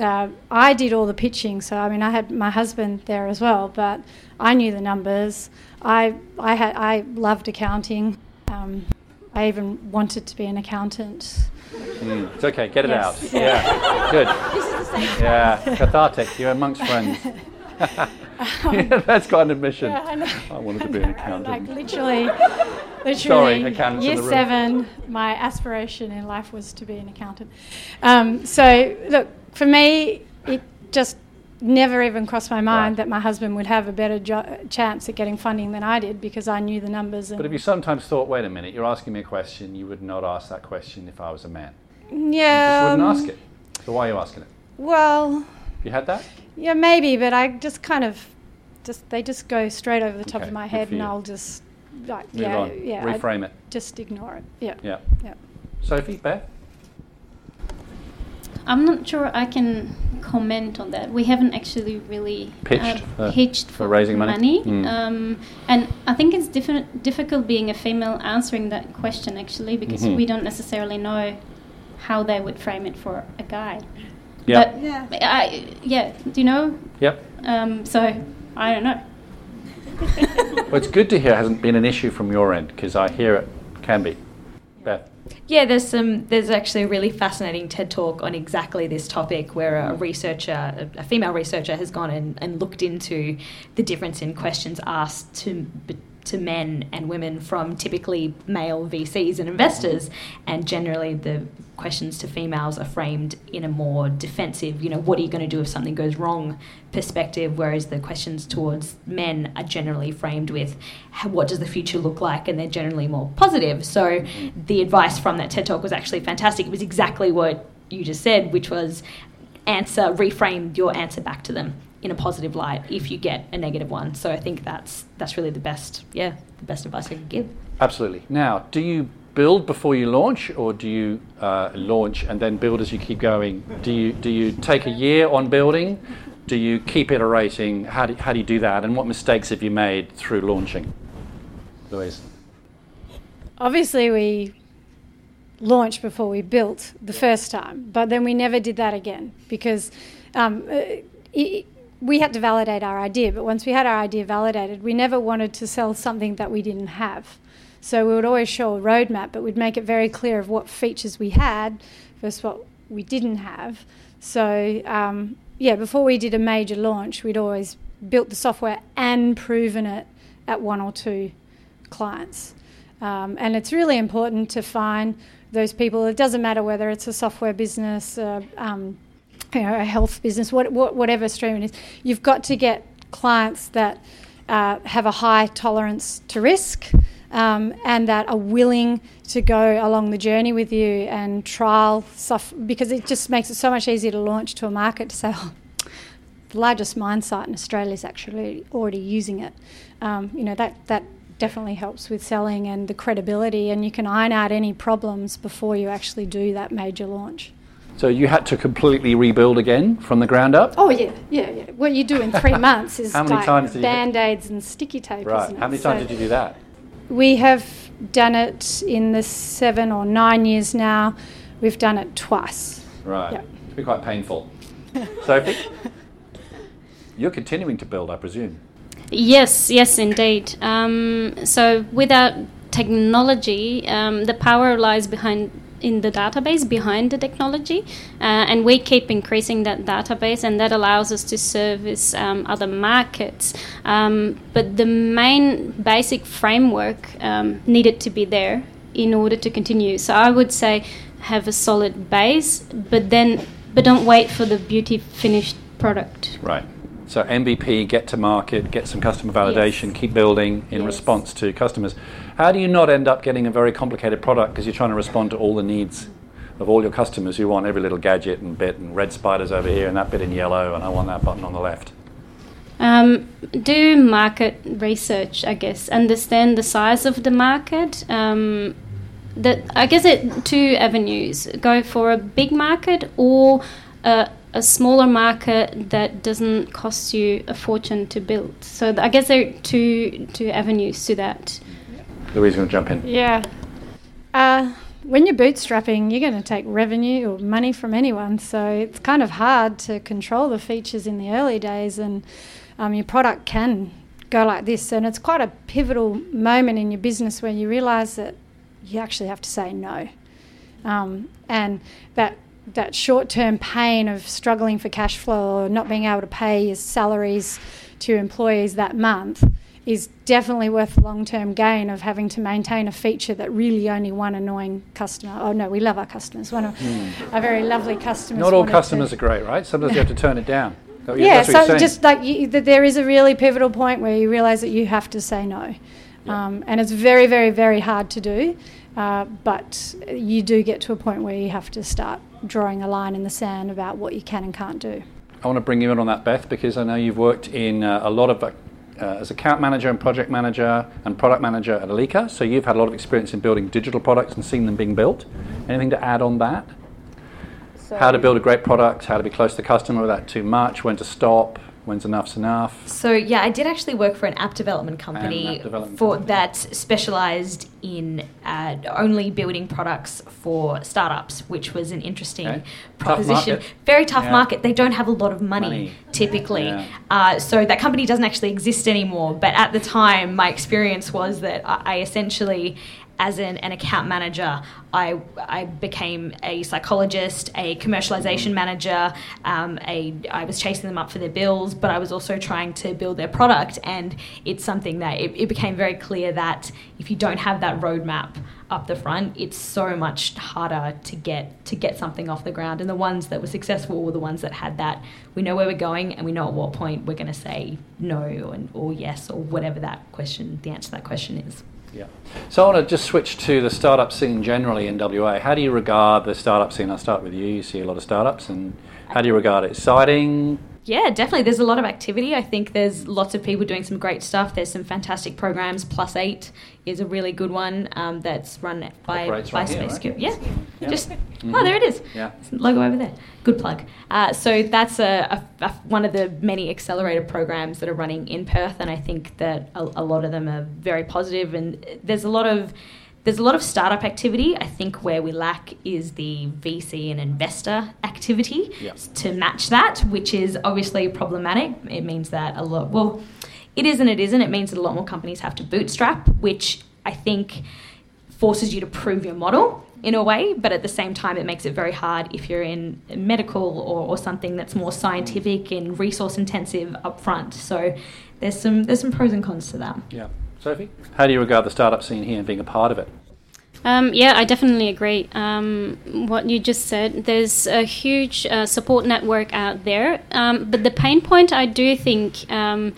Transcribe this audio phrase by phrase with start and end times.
[0.00, 1.60] uh, I did all the pitching.
[1.60, 4.00] So, I mean, I had my husband there as well, but
[4.40, 5.50] I knew the numbers.
[5.82, 8.16] I, I, had, I loved accounting.
[8.48, 8.86] Um,
[9.34, 11.50] I even wanted to be an accountant.
[11.72, 12.68] Mm, it's okay.
[12.68, 13.24] Get it Yes.
[13.24, 13.32] out.
[13.32, 14.10] Yeah.
[14.10, 14.26] Good.
[15.20, 15.76] Yeah.
[15.76, 16.38] Cathartic.
[16.38, 17.18] You're amongst friends.
[18.72, 19.90] yeah, that's quite an admission.
[19.90, 20.26] Yeah, I know.
[20.50, 21.48] I wanted to be an accountant.
[21.48, 22.24] Like literally,
[23.04, 27.50] literally, Sorry, year seven, my aspiration in life was to be an accountant.
[28.02, 31.16] Um, so, look, for me, it just
[31.60, 32.96] never even crossed my mind Right.
[32.98, 36.20] that my husband would have a better jo- chance at getting funding than I did
[36.20, 37.30] because I knew the numbers.
[37.30, 39.86] And But have you sometimes thought, wait a minute, you're asking me a question, you
[39.86, 41.72] would not ask that question if I was a man?
[42.10, 43.38] yeah, You just wouldn't um, ask it.
[43.84, 44.48] So why are you asking it?
[44.78, 45.44] Well,
[45.84, 46.22] You had that?
[46.56, 48.26] yeah, maybe, but I just kind of
[48.84, 51.02] just they just go straight over the top Okay, of my head, and.
[51.02, 51.62] I'll just
[52.06, 52.70] like Move yeah, on.
[52.84, 53.52] yeah, Reframe it.
[53.70, 54.44] just ignore it.
[54.60, 54.98] Yeah, Yeah.
[55.24, 55.34] yeah.
[55.82, 56.48] Sophie, Beth?
[58.66, 61.10] I'm not sure I can comment on that.
[61.12, 62.82] We haven't actually really Pitched
[63.18, 64.62] uh, for- pitched for raising money?
[64.64, 64.86] Mm.
[64.86, 70.02] Um, and I think it's diffi- difficult being a female answering that question actually because
[70.02, 70.16] Mhm.
[70.16, 71.36] we don't necessarily know
[71.98, 73.80] how they would frame it for a guy.
[74.46, 74.64] Yeah.
[74.64, 75.06] But Yeah.
[75.22, 76.74] I, yeah, do you know?
[77.00, 77.24] Yep.
[77.44, 78.00] Um, so
[78.56, 79.00] I don't know.
[80.70, 83.10] Well, it's good to hear it hasn't been an issue from your end because I
[83.10, 83.48] hear it
[83.82, 84.16] can be.
[84.84, 85.08] Beth?
[85.46, 86.26] Yeah, there's some.
[86.26, 90.00] There's actually a really fascinating TED talk on exactly this topic, where a hmm.
[90.00, 93.38] researcher, a, a female researcher, has gone and, and looked into
[93.74, 95.66] the difference in questions asked to
[96.26, 100.10] to men and women from typically male VCs and investors,
[100.46, 105.18] and generally the questions to females are framed in a more defensive, you know, what
[105.18, 106.58] are you going to do if something goes wrong
[106.90, 110.76] perspective, whereas the questions towards men are generally framed with
[111.24, 113.84] what does the future look like, and they're generally more positive.
[113.84, 114.24] So
[114.66, 116.66] the advice from that TED talk was actually fantastic.
[116.66, 119.02] It was exactly what you just said, which was
[119.66, 121.74] answer, reframe your answer back to them
[122.06, 124.14] in a positive light if you get a negative one.
[124.14, 127.48] So I think that's that's really the best, yeah, the best advice I can give.
[127.80, 128.22] Absolutely.
[128.28, 132.80] Now, do you build before you launch, or do you uh, launch and then build
[132.80, 133.62] as you keep going?
[133.82, 136.00] Do you do you take a year on building?
[136.46, 137.84] Do you keep iterating?
[137.84, 138.84] How do, how do you do that?
[138.84, 140.92] And what mistakes have you made through launching?
[141.90, 142.20] Louise.
[143.58, 144.54] Obviously, we
[145.60, 149.90] launched before we built the first time, but then we never did that again because
[150.34, 151.66] um, uh, it,
[152.00, 153.32] we had to validate our idea.
[153.32, 156.62] But once we had our idea validated, we never wanted to sell something that we
[156.62, 157.38] didn't have.
[157.80, 160.68] So we would always show a roadmap, but we'd make it very clear of what
[160.68, 161.82] features we had
[162.20, 163.84] versus what we didn't have.
[164.20, 167.76] So um, yeah, before we did a major launch, we'd always
[168.08, 170.06] built the software and proven it
[170.46, 171.32] at one or two
[171.90, 172.54] clients.
[173.00, 175.18] Um, and it's really important to find
[175.52, 176.06] those people.
[176.06, 178.98] It doesn't matter whether it's a software business, uh, um,
[179.56, 181.72] you know, a health business, what, what, whatever stream it is.
[182.02, 183.98] You've got to get clients that
[184.48, 186.90] uh, have a high tolerance to risk.
[187.32, 192.54] Um, and that are willing to go along the journey with you and trial stuff
[192.66, 195.52] because it just makes it so much easier to launch to a market to oh,
[196.50, 199.52] the largest mine site in Australia is actually already using it.
[200.00, 201.02] Um, you know that that
[201.38, 205.76] definitely helps with selling and the credibility, and you can iron out any problems before
[205.76, 207.52] you actually do that major launch.
[207.96, 210.74] So you had to completely rebuild again from the ground up.
[210.76, 211.70] Oh yeah, yeah, yeah.
[211.72, 214.62] What you do in three months is How many like times did band aids and
[214.62, 215.26] sticky tape.
[215.26, 215.44] Right.
[215.44, 215.58] isn't it?
[215.58, 216.56] How many times So did you do that?
[217.08, 217.64] We have
[218.12, 221.16] done it in the seven or nine years now.
[221.60, 222.84] We've done it twice.
[223.04, 223.32] Right.
[223.32, 223.42] Yeah.
[223.66, 224.50] It's been quite painful.
[225.24, 225.56] Sophie,
[227.16, 228.60] you're continuing to build, I presume.
[229.10, 230.56] Yes, yes, indeed.
[230.60, 232.34] Um, so without
[232.70, 237.84] technology, um, the power lies behind in the database behind the technology,
[238.20, 242.66] uh, and we keep increasing that database, and that allows us to service um, other
[242.66, 243.54] markets.
[243.84, 248.62] Um, but the main basic framework um, needed to be there
[248.94, 249.98] in order to continue.
[249.98, 250.84] So I would say
[251.20, 256.38] have a solid base, but then but don't wait for the beauty finished product.
[256.40, 256.64] Right.
[257.06, 260.86] So MVP, get to market, get some customer validation, keep building in Yes.
[260.86, 261.94] response to customers.
[262.36, 264.94] How do you not end up getting a very complicated product because you're trying to
[264.94, 266.08] respond to all the needs
[266.58, 269.68] of all your customers who want every little gadget and bit and red spiders over
[269.68, 271.92] here and that bit in yellow and I want that button on the left?
[272.78, 275.88] Um, do market research, I guess.
[275.88, 278.04] Understand the size of the market.
[278.10, 278.74] Um,
[279.34, 283.62] that I guess it two avenues: go for a big market or
[284.04, 288.54] a, a smaller market that doesn't cost you a fortune to build.
[288.62, 291.60] So I guess there are two two avenues to that.
[292.36, 293.06] Louise to jump in.
[293.06, 293.42] Yeah.
[294.34, 298.38] Uh, when you're bootstrapping, you're going to take revenue or money from anyone.
[298.38, 302.22] So it's kind of hard to control the features in the early days, and
[302.78, 303.90] um, your product can
[304.28, 304.92] go like this.
[304.92, 308.34] And it's quite a pivotal moment in your business where you realize that
[308.84, 310.08] you actually have to say no.
[310.84, 311.80] Um, and
[312.14, 312.36] that
[312.74, 316.74] that short-term pain of struggling for cash flow or not being able to pay your
[316.74, 317.60] salaries
[318.00, 319.44] to employees that month
[319.86, 324.10] is definitely worth the long-term gain of having to maintain a feature that really only
[324.10, 325.38] one annoying customer.
[325.40, 326.50] Oh no, we love our customers.
[326.50, 326.74] One of
[327.32, 328.40] our very lovely customers.
[328.40, 329.64] Not all wanted to- customers are great, right?
[329.64, 330.74] Sometimes you have to turn it down.
[331.04, 333.70] That- yeah, that's what you're so just like you, that there is a really pivotal
[333.70, 335.72] point where you realise that you have to say no,
[336.24, 336.46] Yeah.
[336.46, 338.56] um, and it's very, very, very hard to do.
[338.96, 342.88] Uh, but you do get to a point where you have to start drawing a
[342.88, 345.02] line in the sand about what you can and can't do.
[345.44, 347.84] I want to bring you in on that, Beth, because I know you've worked in
[347.84, 348.40] uh, a lot of
[349.00, 352.30] uh, as account manager and project manager and product manager at Alika.
[352.30, 354.94] So you've had a lot of experience in building digital products and seeing them being
[354.94, 355.24] built.
[355.68, 356.66] Anything to add on that?
[357.90, 360.42] how to build a great product, how to be close to the customer without too
[360.42, 362.86] much, when to stop, when's enough's enough.
[362.88, 366.26] So yeah, I did actually work for an app development company app development for company.
[366.28, 372.62] that specialized in uh, only building products for startups, which was an interesting Okay.
[372.98, 373.54] Proposition.
[373.56, 373.74] market.
[373.86, 374.32] Very tough Yeah.
[374.32, 374.62] market.
[374.62, 375.92] They don't have a lot of money, Money.
[376.12, 376.66] typically.
[376.66, 376.84] Yeah.
[377.10, 379.34] Uh, so that company doesn't actually exist anymore.
[379.34, 382.76] But at the time, my experience was that I essentially
[383.18, 389.12] as an, an account manager, I, I became a psychologist, a commercialization manager.
[389.44, 392.74] Um, a, I was chasing them up for their bills, but I was also trying
[392.74, 393.78] to build their product.
[393.84, 397.80] And it's something that it, it became very clear that if you don't have that
[397.80, 398.36] roadmap
[398.70, 402.80] up the front, it's so much harder to get to get something off the ground.
[402.80, 405.02] And the ones that were successful were the ones that had that.
[405.34, 407.78] We know where we're going, and we know at what point we're going to say
[407.98, 411.62] no and or yes or whatever that question, the answer to that question is.
[411.96, 412.08] Yeah.
[412.50, 415.38] So I want to just switch to the startup scene generally in WA.
[415.38, 416.90] How do you regard the startup scene?
[416.90, 417.46] I'll start with you.
[417.46, 418.74] You see a lot of startups, and
[419.08, 419.70] how do you regard it?
[419.70, 421.42] Exciting, Yeah, definitely.
[421.42, 422.32] There's a lot of activity.
[422.34, 424.54] I think there's lots of people doing some great stuff.
[424.54, 425.84] There's some fantastic programs.
[425.84, 426.52] Plus Eight
[426.86, 430.18] is a really good one um, that's run by, by right here, Space right?
[430.18, 430.36] Yeah,
[430.80, 430.88] Yeah.
[430.88, 431.52] just Mhm.
[431.54, 432.00] oh, there it is.
[432.14, 432.30] Yeah.
[432.52, 433.12] Logo over there.
[433.42, 433.82] Good plug.
[434.12, 438.28] Uh, so that's a, a, a- one of the many accelerator programs that are running
[438.28, 441.52] in Perth, and I think that a, a lot of them are very positive.
[441.54, 442.72] And there's a lot of
[443.26, 444.56] there's a lot of startup activity.
[444.56, 448.70] I think where we lack is the VC and investor activity
[449.14, 451.72] to match that, which is obviously problematic.
[451.90, 452.90] It means that a lot.
[452.90, 453.20] Well,
[453.74, 454.40] it is and it isn't.
[454.40, 457.64] It means that a lot more companies have to bootstrap, which I think
[458.30, 461.46] forces you to prove your model in a way, but at the same time, it
[461.46, 465.98] makes it very hard if you're in medical or, or something that's more scientific and
[465.98, 467.54] resource intensive upfront.
[467.54, 467.92] So
[468.38, 470.00] there's some there's some pros and cons to that.
[470.10, 470.28] Yeah.
[470.66, 470.88] Sophie?
[471.14, 473.08] How do you regard the startup scene here and being a part of it?
[473.84, 475.28] Um, yeah, I definitely agree.
[475.30, 480.20] Um, what you just said, there's a huge uh, support network out there.
[480.32, 482.96] Um, but the pain point, I do think, um,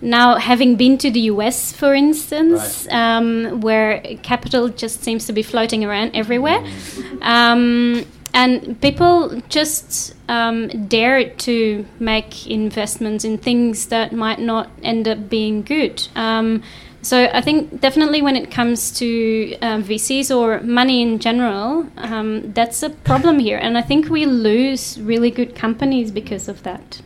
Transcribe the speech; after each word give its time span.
now 0.00 0.36
having 0.38 0.76
been 0.76 0.96
to 1.04 1.10
the 1.10 1.20
US, 1.32 1.70
for 1.70 1.92
instance, 1.92 2.88
um, 2.88 3.60
where 3.60 4.00
capital 4.22 4.70
just 4.70 5.04
seems 5.04 5.26
to 5.26 5.34
be 5.34 5.42
floating 5.42 5.84
around 5.84 6.12
everywhere, 6.14 6.64
um, 7.20 8.06
and 8.32 8.80
people 8.80 9.42
just 9.50 10.14
um, 10.30 10.88
dare 10.88 11.28
to 11.28 11.84
make 12.00 12.46
investments 12.46 13.22
in 13.26 13.36
things 13.36 13.88
that 13.88 14.12
might 14.12 14.38
not 14.38 14.70
end 14.82 15.06
up 15.06 15.28
being 15.28 15.60
good. 15.60 16.08
So 17.02 17.28
I 17.32 17.40
think 17.40 17.80
definitely 17.80 18.22
when 18.22 18.36
it 18.36 18.50
comes 18.50 18.92
to 18.92 19.56
um, 19.60 19.82
VCs 19.82 20.34
or 20.34 20.60
money 20.60 21.02
in 21.02 21.18
general, 21.18 21.88
um, 21.96 22.52
that's 22.52 22.82
a 22.84 22.90
problem 22.90 23.40
here, 23.40 23.58
and 23.58 23.76
I 23.76 23.82
think 23.82 24.08
we 24.08 24.24
lose 24.24 25.00
really 25.00 25.30
good 25.30 25.56
companies 25.56 26.12
because 26.12 26.46
of 26.46 26.62
that. 26.62 27.02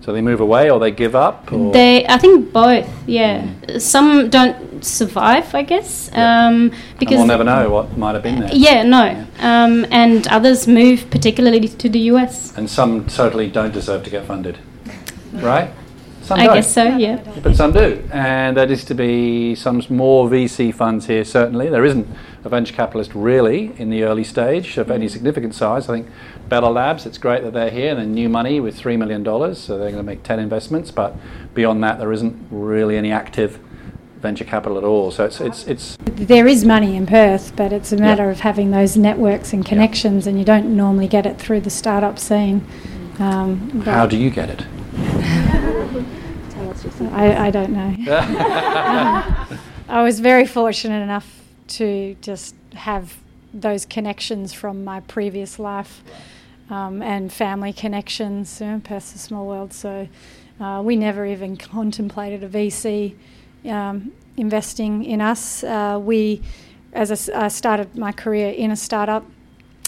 So 0.00 0.12
they 0.12 0.20
move 0.20 0.40
away 0.40 0.68
or 0.70 0.80
they 0.80 0.90
give 0.90 1.14
up? 1.14 1.52
Or? 1.52 1.72
They, 1.72 2.04
I 2.06 2.18
think 2.18 2.52
both. 2.52 2.88
Yeah, 3.06 3.46
some 3.78 4.30
don't 4.30 4.84
survive, 4.84 5.54
I 5.54 5.62
guess, 5.62 6.10
Yeah. 6.12 6.46
um, 6.46 6.70
and 6.70 6.98
because 6.98 7.18
we'll 7.18 7.26
never 7.26 7.44
know 7.44 7.68
what 7.70 7.96
might 7.96 8.14
have 8.14 8.22
been 8.22 8.40
there. 8.40 8.50
Yeah, 8.52 8.82
no, 8.84 9.26
um, 9.40 9.86
and 9.90 10.26
others 10.28 10.66
move 10.68 11.08
particularly 11.10 11.68
to 11.68 11.88
the 11.88 12.00
US. 12.12 12.56
And 12.56 12.70
some 12.70 13.06
totally 13.06 13.48
don't 13.48 13.72
deserve 13.72 14.02
to 14.04 14.10
get 14.10 14.24
funded. 14.24 14.58
Right? 15.32 15.70
Some 16.32 16.40
I 16.40 16.46
don't. 16.46 16.54
guess 16.56 16.72
so. 16.72 16.96
Yeah. 16.96 17.22
But 17.42 17.56
some 17.56 17.72
do, 17.72 18.08
and 18.10 18.56
there 18.56 18.70
is 18.72 18.84
to 18.86 18.94
be 18.94 19.54
some 19.54 19.82
more 19.90 20.30
VC 20.30 20.74
funds 20.74 21.06
here. 21.06 21.26
Certainly, 21.26 21.68
there 21.68 21.84
isn't 21.84 22.08
a 22.42 22.48
venture 22.48 22.72
capitalist 22.72 23.14
really 23.14 23.78
in 23.78 23.90
the 23.90 24.04
early 24.04 24.24
stage 24.24 24.78
of 24.78 24.90
any 24.90 25.08
significant 25.08 25.54
size. 25.54 25.90
I 25.90 25.92
think 25.92 26.08
Bella 26.48 26.70
Labs. 26.70 27.04
It's 27.04 27.18
great 27.18 27.42
that 27.42 27.52
they're 27.52 27.70
here 27.70 27.90
and 27.90 28.00
then 28.00 28.14
new 28.14 28.30
money 28.30 28.60
with 28.60 28.74
three 28.78 28.96
million 28.96 29.22
dollars, 29.22 29.58
so 29.58 29.76
they're 29.76 29.90
going 29.90 30.02
to 30.02 30.10
make 30.10 30.22
ten 30.22 30.38
investments. 30.38 30.90
But 30.90 31.16
beyond 31.52 31.84
that, 31.84 31.98
there 31.98 32.12
isn't 32.12 32.46
really 32.50 32.96
any 32.96 33.12
active 33.12 33.60
venture 34.20 34.44
capital 34.44 34.78
at 34.78 34.84
all. 34.84 35.10
So 35.10 35.26
it's 35.26 35.38
it's 35.42 35.66
it's 35.66 35.98
There 36.04 36.46
is 36.46 36.64
money 36.64 36.96
in 36.96 37.06
Perth, 37.06 37.54
but 37.56 37.74
it's 37.74 37.92
a 37.92 37.98
matter 37.98 38.30
of 38.30 38.40
having 38.40 38.70
those 38.70 38.96
networks 38.96 39.52
and 39.52 39.66
connections, 39.66 40.26
and 40.26 40.38
you 40.38 40.46
don't 40.46 40.74
normally 40.74 41.08
get 41.08 41.26
it 41.26 41.38
through 41.38 41.60
the 41.60 41.70
startup 41.70 42.18
scene. 42.18 42.66
Um, 43.18 43.82
how 43.82 44.06
do 44.06 44.16
you 44.16 44.30
get 44.30 44.48
it? 44.48 44.64
I, 47.12 47.46
I 47.46 47.50
don't 47.50 47.72
know. 47.72 47.96
I 49.88 50.02
was 50.02 50.20
very 50.20 50.46
fortunate 50.46 51.02
enough 51.02 51.40
to 51.68 52.16
just 52.20 52.54
have 52.74 53.16
those 53.54 53.84
connections 53.84 54.52
from 54.52 54.84
my 54.84 55.00
previous 55.00 55.58
life 55.58 56.02
um, 56.70 57.02
and 57.02 57.32
family 57.32 57.72
connections. 57.72 58.60
You 58.60 58.66
know, 58.66 58.80
Perth's 58.82 59.14
a 59.14 59.18
small 59.18 59.46
world, 59.46 59.72
so 59.72 60.08
uh, 60.60 60.82
we 60.84 60.96
never 60.96 61.26
even 61.26 61.56
contemplated 61.56 62.42
a 62.42 62.48
VC 62.48 63.14
um, 63.66 64.12
investing 64.36 65.04
in 65.04 65.20
us. 65.20 65.62
Uh, 65.62 66.00
we, 66.02 66.42
as 66.92 67.28
I 67.30 67.44
I 67.44 67.48
started 67.48 67.96
my 67.96 68.12
career 68.12 68.50
in 68.50 68.70
a 68.70 68.76
startup, 68.76 69.24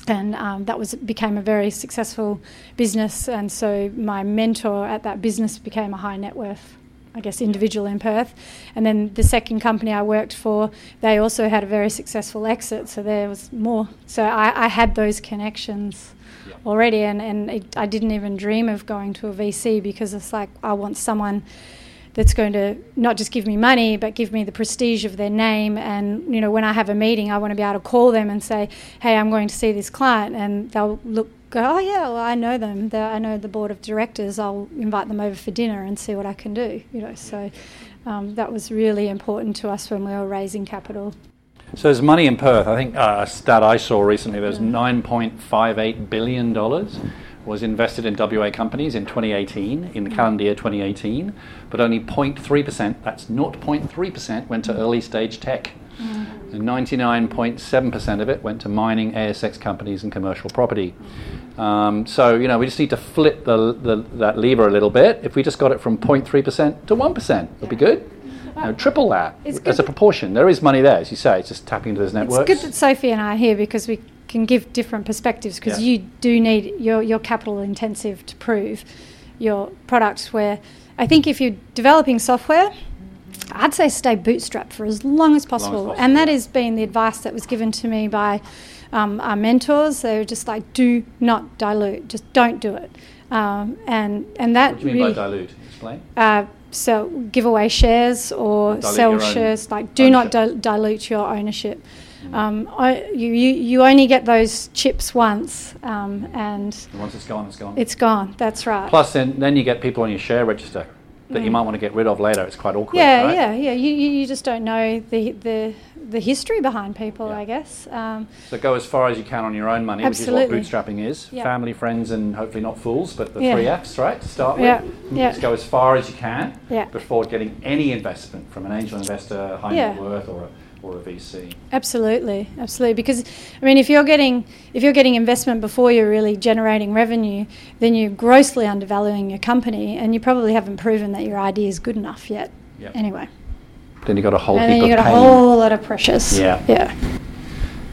and 0.07 0.35
um, 0.35 0.65
that 0.67 0.79
was 0.79 0.95
became 0.95 1.39
a 1.39 1.43
very 1.43 1.71
successful 1.71 2.41
business. 2.77 3.29
And 3.29 3.51
so 3.51 3.91
my 3.97 4.23
mentor 4.23 4.87
at 4.87 5.03
that 5.03 5.23
business 5.23 5.59
became 5.59 5.95
a 5.95 5.99
high 5.99 6.17
net 6.17 6.37
worth, 6.37 6.77
I 7.14 7.20
guess, 7.20 7.40
individual 7.40 7.87
in 7.87 7.98
Perth. 7.98 8.35
And 8.74 8.85
then 8.85 9.14
the 9.14 9.22
second 9.22 9.61
company 9.61 9.92
I 9.92 10.03
worked 10.03 10.35
for, 10.35 10.70
they 11.00 11.18
also 11.18 11.48
had 11.48 11.62
a 11.62 11.66
very 11.66 11.88
successful 11.90 12.44
exit. 12.46 12.88
So 12.88 13.03
there 13.03 13.29
was 13.29 13.53
more. 13.53 13.88
So 14.07 14.24
I, 14.24 14.64
I 14.64 14.68
had 14.68 14.94
those 14.94 15.20
connections 15.20 16.12
Yeah. 16.46 16.57
already, 16.66 17.03
and 17.05 17.22
and 17.22 17.50
it, 17.50 17.64
I 17.77 17.87
didn't 17.87 18.11
even 18.11 18.37
dream 18.37 18.68
of 18.68 18.85
going 18.85 19.14
to 19.14 19.29
a 19.29 19.33
VC 19.33 19.81
because 19.83 20.12
it's 20.12 20.33
like 20.33 20.50
I 20.62 20.72
want 20.74 20.96
someone 20.96 21.42
that's 22.14 22.35
going 22.35 22.53
to 22.53 22.77
not 22.96 23.16
just 23.16 23.33
give 23.33 23.46
me 23.46 23.57
money 23.57 23.96
but 23.96 24.14
give 24.14 24.31
me 24.33 24.44
the 24.44 24.53
prestige 24.53 25.05
of 25.05 25.16
their 25.16 25.31
name 25.31 25.77
and 25.77 26.33
you 26.35 26.40
know 26.40 26.50
when 26.50 26.62
I 26.62 26.72
have 26.72 26.88
a 26.88 26.94
meeting 26.94 27.33
I 27.33 27.38
want 27.38 27.50
to 27.50 27.57
be 27.57 27.62
able 27.62 27.81
to 27.81 27.81
call 27.81 28.12
them 28.12 28.31
and 28.31 28.40
say 28.42 28.68
hey 29.00 29.16
I'm 29.16 29.31
going 29.31 29.48
to 29.48 29.55
see 29.55 29.72
this 29.72 29.90
client 29.90 30.37
and 30.37 30.70
they'll 30.70 31.00
look 31.05 31.29
go 31.55 31.77
oh 31.77 31.79
yeah 31.79 32.09
well 32.09 32.17
I 32.17 32.35
know 32.35 32.59
them. 32.59 32.88
They're, 32.88 33.11
I 33.11 33.19
know 33.19 33.38
the 33.38 33.49
board 33.49 33.71
of 33.71 33.81
directors. 33.81 34.38
I'll 34.38 34.69
invite 34.77 35.09
them 35.09 35.21
over 35.21 35.37
for 35.37 35.51
dinner 35.51 35.83
and 35.85 35.99
see 35.99 36.14
what 36.14 36.27
I 36.27 36.35
can 36.35 36.53
do 36.53 36.83
you 36.93 37.01
know. 37.01 37.14
So 37.14 37.51
um, 38.07 38.35
that 38.35 38.53
was 38.53 38.71
really 38.71 39.09
important 39.09 39.57
to 39.57 39.71
us 39.71 39.90
when 39.90 40.05
we 40.05 40.12
were 40.12 40.27
raising 40.27 40.67
capital. 40.67 41.14
So 41.75 41.88
there's 41.88 42.03
money 42.03 42.27
in 42.27 42.37
Perth. 42.37 42.67
I 42.67 42.77
think 42.77 42.95
uh, 42.95 43.21
a 43.21 43.27
stat 43.27 43.62
I 43.62 43.79
saw 43.79 44.03
recently. 44.03 44.38
There's 44.38 44.59
9.58 44.59 46.11
billion 46.11 46.53
dollars 46.53 46.99
was 47.45 47.62
invested 47.62 48.07
in 48.07 48.17
WA 48.17 48.51
companies 48.51 48.95
in 48.95 49.05
2018, 49.05 49.93
in 49.95 50.05
the 50.05 50.11
calendar 50.11 50.45
year 50.45 50.55
2018, 50.55 51.33
but 51.75 51.81
only 51.81 51.99
0.3 51.99 52.65
percent. 52.65 53.03
That's 53.03 53.25
0.3 53.25 54.15
percent 54.15 54.49
went 54.49 54.65
to 54.67 54.77
early 54.77 55.01
stage 55.01 55.41
tech. 55.41 55.73
And 55.99 56.63
99.7 56.63 57.91
percent 57.91 58.21
of 58.21 58.29
it 58.29 58.45
went 58.45 58.61
to 58.61 58.69
mining, 58.69 59.11
ASX 59.13 59.61
companies, 59.61 60.05
and 60.05 60.13
commercial 60.13 60.51
property. 60.51 60.95
Um, 61.59 62.07
so 62.07 62.37
you 62.37 62.47
know 62.47 62.61
we 62.61 62.67
just 62.67 62.79
need 62.79 62.91
to 62.91 62.97
flip 62.97 63.45
the, 63.45 63.73
the, 63.73 63.97
that 64.19 64.39
lever 64.39 64.69
a 64.69 64.71
little 64.71 64.89
bit. 64.89 65.19
If 65.25 65.35
we 65.35 65.43
just 65.43 65.59
got 65.59 65.73
it 65.73 65.81
from 65.81 65.99
0.3 65.99 66.45
percent 66.45 66.87
to 66.87 66.95
1 66.95 67.13
percent, 67.13 67.51
it'd 67.59 67.69
be 67.69 67.75
good. 67.75 68.09
Triple 68.77 69.09
that 69.09 69.37
It's 69.45 69.59
as 69.67 69.81
a 69.81 69.83
proportion. 69.83 70.33
There 70.33 70.49
is 70.49 70.63
money 70.63 70.81
there, 70.81 70.99
as 70.99 71.11
you 71.11 71.17
say. 71.17 71.41
It's 71.41 71.49
just 71.49 71.67
tapping 71.67 71.91
into 71.91 72.03
those 72.03 72.15
networks. 72.15 72.49
It's 72.49 72.63
good 72.63 72.71
that 72.71 72.77
Sophie 72.77 73.11
and 73.11 73.21
I 73.21 73.35
are 73.35 73.37
here 73.37 73.57
because 73.57 73.89
we 73.89 73.99
can 74.29 74.45
give 74.45 74.73
different 74.73 75.07
perspectives 75.07 75.59
because 75.59 75.81
Yeah. 75.81 75.87
you 75.87 75.99
do 76.21 76.39
need 76.39 76.75
your 76.79 77.03
your 77.03 77.19
capital 77.19 77.59
intensive 77.59 78.25
to 78.27 78.37
prove 78.37 78.85
your 79.41 79.73
product. 79.89 80.33
Where 80.33 80.61
I 80.99 81.07
think 81.07 81.27
if 81.27 81.41
you're 81.41 81.57
developing 81.75 82.19
software, 82.19 82.73
I'd 83.53 83.75
say 83.75 83.89
stay 83.89 84.17
bootstrapped 84.17 84.73
for 84.73 84.85
as 84.87 85.05
long 85.05 85.37
as 85.37 85.45
possible, 85.47 85.87
possible, 85.87 86.03
and 86.03 86.17
that 86.17 86.29
yeah. 86.29 86.35
has 86.35 86.47
been 86.47 86.77
the 86.77 86.83
advice 86.83 87.19
that 87.19 87.33
was 87.33 87.47
given 87.47 87.73
to 87.73 87.89
me 87.89 88.09
by 88.09 88.41
um, 88.93 89.21
our 89.21 89.37
mentors. 89.37 90.03
They 90.03 90.19
were 90.19 90.25
just 90.25 90.47
like, 90.49 90.73
do 90.73 91.05
not 91.21 91.59
dilute, 91.59 92.09
just 92.09 92.31
don't 92.33 92.61
do 92.61 92.75
it, 92.77 92.91
um, 93.31 93.77
and 93.87 94.27
and 94.39 94.55
that 94.57 94.75
What 94.75 94.81
do 94.81 94.87
you 94.89 94.95
mean 94.95 95.03
really. 95.03 95.15
by 95.15 95.23
dilute? 95.23 95.51
Explain. 95.69 96.03
uh, 96.17 96.47
sell, 96.71 97.09
give 97.09 97.45
away 97.45 97.69
shares 97.69 98.33
or 98.33 98.77
Dilute 98.77 98.95
sell 98.95 99.19
shares. 99.19 99.71
Like, 99.71 99.95
do 99.95 100.11
not 100.11 100.31
dil- 100.31 100.57
dilute 100.57 101.11
your 101.11 101.27
ownership. 101.27 101.85
Um, 102.33 102.69
I, 102.77 103.05
you, 103.15 103.33
you, 103.33 103.55
you 103.55 103.83
only 103.83 104.07
get 104.07 104.25
those 104.25 104.69
chips 104.69 105.15
once, 105.15 105.75
um, 105.83 106.25
and 106.33 106.75
And 106.93 107.01
once 107.01 107.15
it's 107.15 107.27
gone, 107.27 107.47
it's 107.47 107.57
gone. 107.57 107.75
it's 107.77 107.95
gone. 107.95 108.35
That's 108.39 108.67
right. 108.67 108.89
Plus, 108.89 109.13
then, 109.13 109.39
then 109.39 109.57
you 109.57 109.63
get 109.63 109.81
people 109.81 110.03
on 110.03 110.11
your 110.11 110.19
share 110.19 110.45
register 110.45 110.87
that 111.31 111.43
you 111.43 111.49
Mm. 111.49 111.53
might 111.53 111.63
want 111.63 111.75
to 111.75 111.79
get 111.79 111.95
rid 111.95 112.07
of 112.07 112.21
later. 112.21 112.43
It's 112.43 112.55
quite 112.57 112.77
awkward. 112.77 112.99
yeah, 112.99 113.23
right? 113.25 113.35
yeah, 113.35 113.53
yeah. 113.55 113.73
You, 113.73 113.91
you, 113.95 114.11
you 114.11 114.27
just 114.27 114.45
don't 114.45 114.63
know 114.63 115.01
the, 115.11 115.33
the, 115.33 115.75
the 116.11 116.21
history 116.21 116.61
behind 116.61 116.97
people, 116.97 117.29
Yeah. 117.29 117.39
I 117.39 117.45
guess. 117.47 117.89
Um, 117.91 118.29
So 118.51 118.59
go 118.59 118.75
as 118.75 118.85
far 118.85 119.09
as 119.09 119.17
you 119.17 119.25
can 119.25 119.43
on 119.45 119.55
your 119.55 119.69
own 119.71 119.87
money, 119.87 120.05
Absolutely. 120.05 120.55
which 120.59 120.67
is 120.67 120.73
what 120.73 120.85
bootstrapping 120.87 121.01
is. 121.05 121.29
Yeah. 121.33 121.43
Family, 121.43 121.73
friends, 121.73 122.11
and 122.11 122.37
hopefully 122.37 122.63
not 122.63 122.79
fools, 122.79 123.15
but 123.15 123.33
the 123.33 123.41
Yeah. 123.43 123.55
three 123.55 123.67
Fs, 123.69 123.97
right? 123.99 124.21
To 124.21 124.29
start 124.29 124.61
Yeah, 124.61 124.83
with. 124.83 124.95
yeah. 125.13 125.31
Just 125.31 125.41
go 125.41 125.53
as 125.55 125.65
far 125.65 125.97
as 125.97 126.09
you 126.11 126.15
can 126.15 126.59
Yeah. 126.69 126.85
before 126.87 127.25
getting 127.25 127.57
any 127.65 127.91
investment 127.93 128.53
from 128.53 128.67
an 128.67 128.73
angel 128.73 128.99
investor, 128.99 129.57
high 129.57 129.75
Yeah. 129.75 129.93
net 129.95 130.01
worth, 130.03 130.29
or 130.29 130.43
a 130.43 130.49
or 130.85 130.99
a 130.99 131.01
VC. 131.01 131.55
Absolutely, 131.73 132.49
absolutely. 132.59 132.94
Because 132.94 133.25
I 133.61 133.64
mean, 133.64 133.79
if 133.79 133.88
you're 133.88 134.05
getting 134.05 134.44
if 134.75 134.83
you're 134.83 134.92
getting 134.92 135.14
investment 135.14 135.61
before 135.61 135.90
you're 135.90 136.11
really 136.11 136.37
generating 136.37 136.92
revenue, 136.92 137.47
then 137.81 137.94
you're 137.94 138.11
grossly 138.11 138.66
undervaluing 138.66 139.31
your 139.31 139.38
company, 139.38 139.97
and 139.97 140.12
you 140.14 140.20
probably 140.20 140.53
haven't 140.53 140.77
proven 140.77 141.12
that 141.12 141.23
your 141.25 141.38
idea 141.38 141.68
is 141.68 141.79
good 141.79 141.97
enough 141.97 142.31
yet. 142.31 142.51
Yep. 142.79 142.97
Anyway, 142.97 143.29
Then 144.07 144.16
you 144.16 144.23
got 144.23 144.35
a 144.35 144.38
whole 144.38 144.59
and 144.59 144.70
then 144.70 144.79
you 144.79 144.92
of 144.92 144.99
got 144.99 145.07
a 145.07 145.11
whole 145.11 145.57
lot 145.57 145.73
of 145.73 145.83
pressures. 145.83 146.38
Yeah. 146.38 146.62
yeah. 146.68 146.94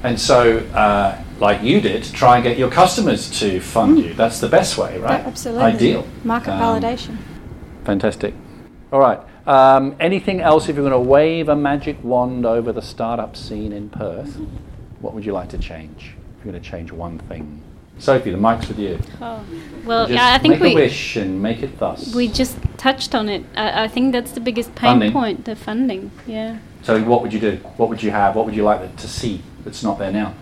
And 0.03 0.19
so, 0.19 0.57
uh, 0.73 1.23
like 1.39 1.61
you 1.61 1.79
did, 1.79 2.03
try 2.03 2.35
and 2.37 2.43
get 2.43 2.57
your 2.57 2.71
customers 2.71 3.29
to 3.39 3.59
fund 3.61 3.99
you. 3.99 4.13
That's 4.15 4.39
the 4.39 4.49
best 4.49 4.77
way, 4.77 4.97
right? 4.97 5.19
Yeah, 5.21 5.27
absolutely. 5.27 5.63
Ideal. 5.65 6.07
Market 6.23 6.53
Um, 6.53 6.59
validation. 6.59 7.17
Fantastic. 7.83 8.33
All 8.91 8.99
right. 8.99 9.19
Um, 9.45 9.95
anything 9.99 10.41
else? 10.41 10.69
If 10.69 10.75
you're 10.75 10.87
going 10.87 11.03
to 11.03 11.09
wave 11.09 11.49
a 11.49 11.55
magic 11.55 12.03
wand 12.03 12.45
over 12.45 12.71
the 12.71 12.81
startup 12.81 13.35
scene 13.35 13.71
in 13.71 13.89
Perth, 13.89 14.35
what 14.99 15.13
would 15.13 15.25
you 15.25 15.33
like 15.33 15.49
to 15.49 15.57
change? 15.57 16.15
If 16.39 16.45
you're 16.45 16.51
going 16.51 16.63
to 16.63 16.69
change 16.69 16.91
one 16.91 17.17
thing, 17.19 17.61
Sophie, 17.97 18.31
the 18.31 18.37
mic's 18.37 18.67
with 18.67 18.79
you. 18.79 18.99
Oh. 19.21 19.43
Well, 19.85 20.05
Just 20.07 20.15
yeah, 20.15 20.33
I 20.33 20.37
think 20.39 20.53
make 20.55 20.61
we 20.61 20.71
a 20.71 20.75
wish 20.75 21.15
and 21.17 21.41
make 21.41 21.61
it 21.61 21.77
thus. 21.77 22.15
we 22.15 22.27
just 22.27 22.57
touched 22.77 23.13
on 23.13 23.29
it. 23.29 23.43
I, 23.55 23.83
I 23.83 23.87
think 23.87 24.11
that's 24.11 24.31
the 24.31 24.39
biggest 24.39 24.73
pain 24.75 24.93
Funding. 24.93 25.11
point, 25.11 25.45
the 25.45 25.55
funding. 25.55 26.09
Yeah. 26.25 26.57
So, 26.81 27.01
what 27.03 27.21
would 27.21 27.31
you 27.31 27.39
do? 27.39 27.57
What 27.77 27.89
would 27.89 28.01
you 28.01 28.09
have? 28.09 28.35
What 28.35 28.45
would 28.45 28.55
you 28.55 28.63
like 28.63 28.95
to 28.95 29.07
see 29.07 29.43
that's 29.63 29.83
not 29.83 29.99
there 29.99 30.11
now? 30.11 30.33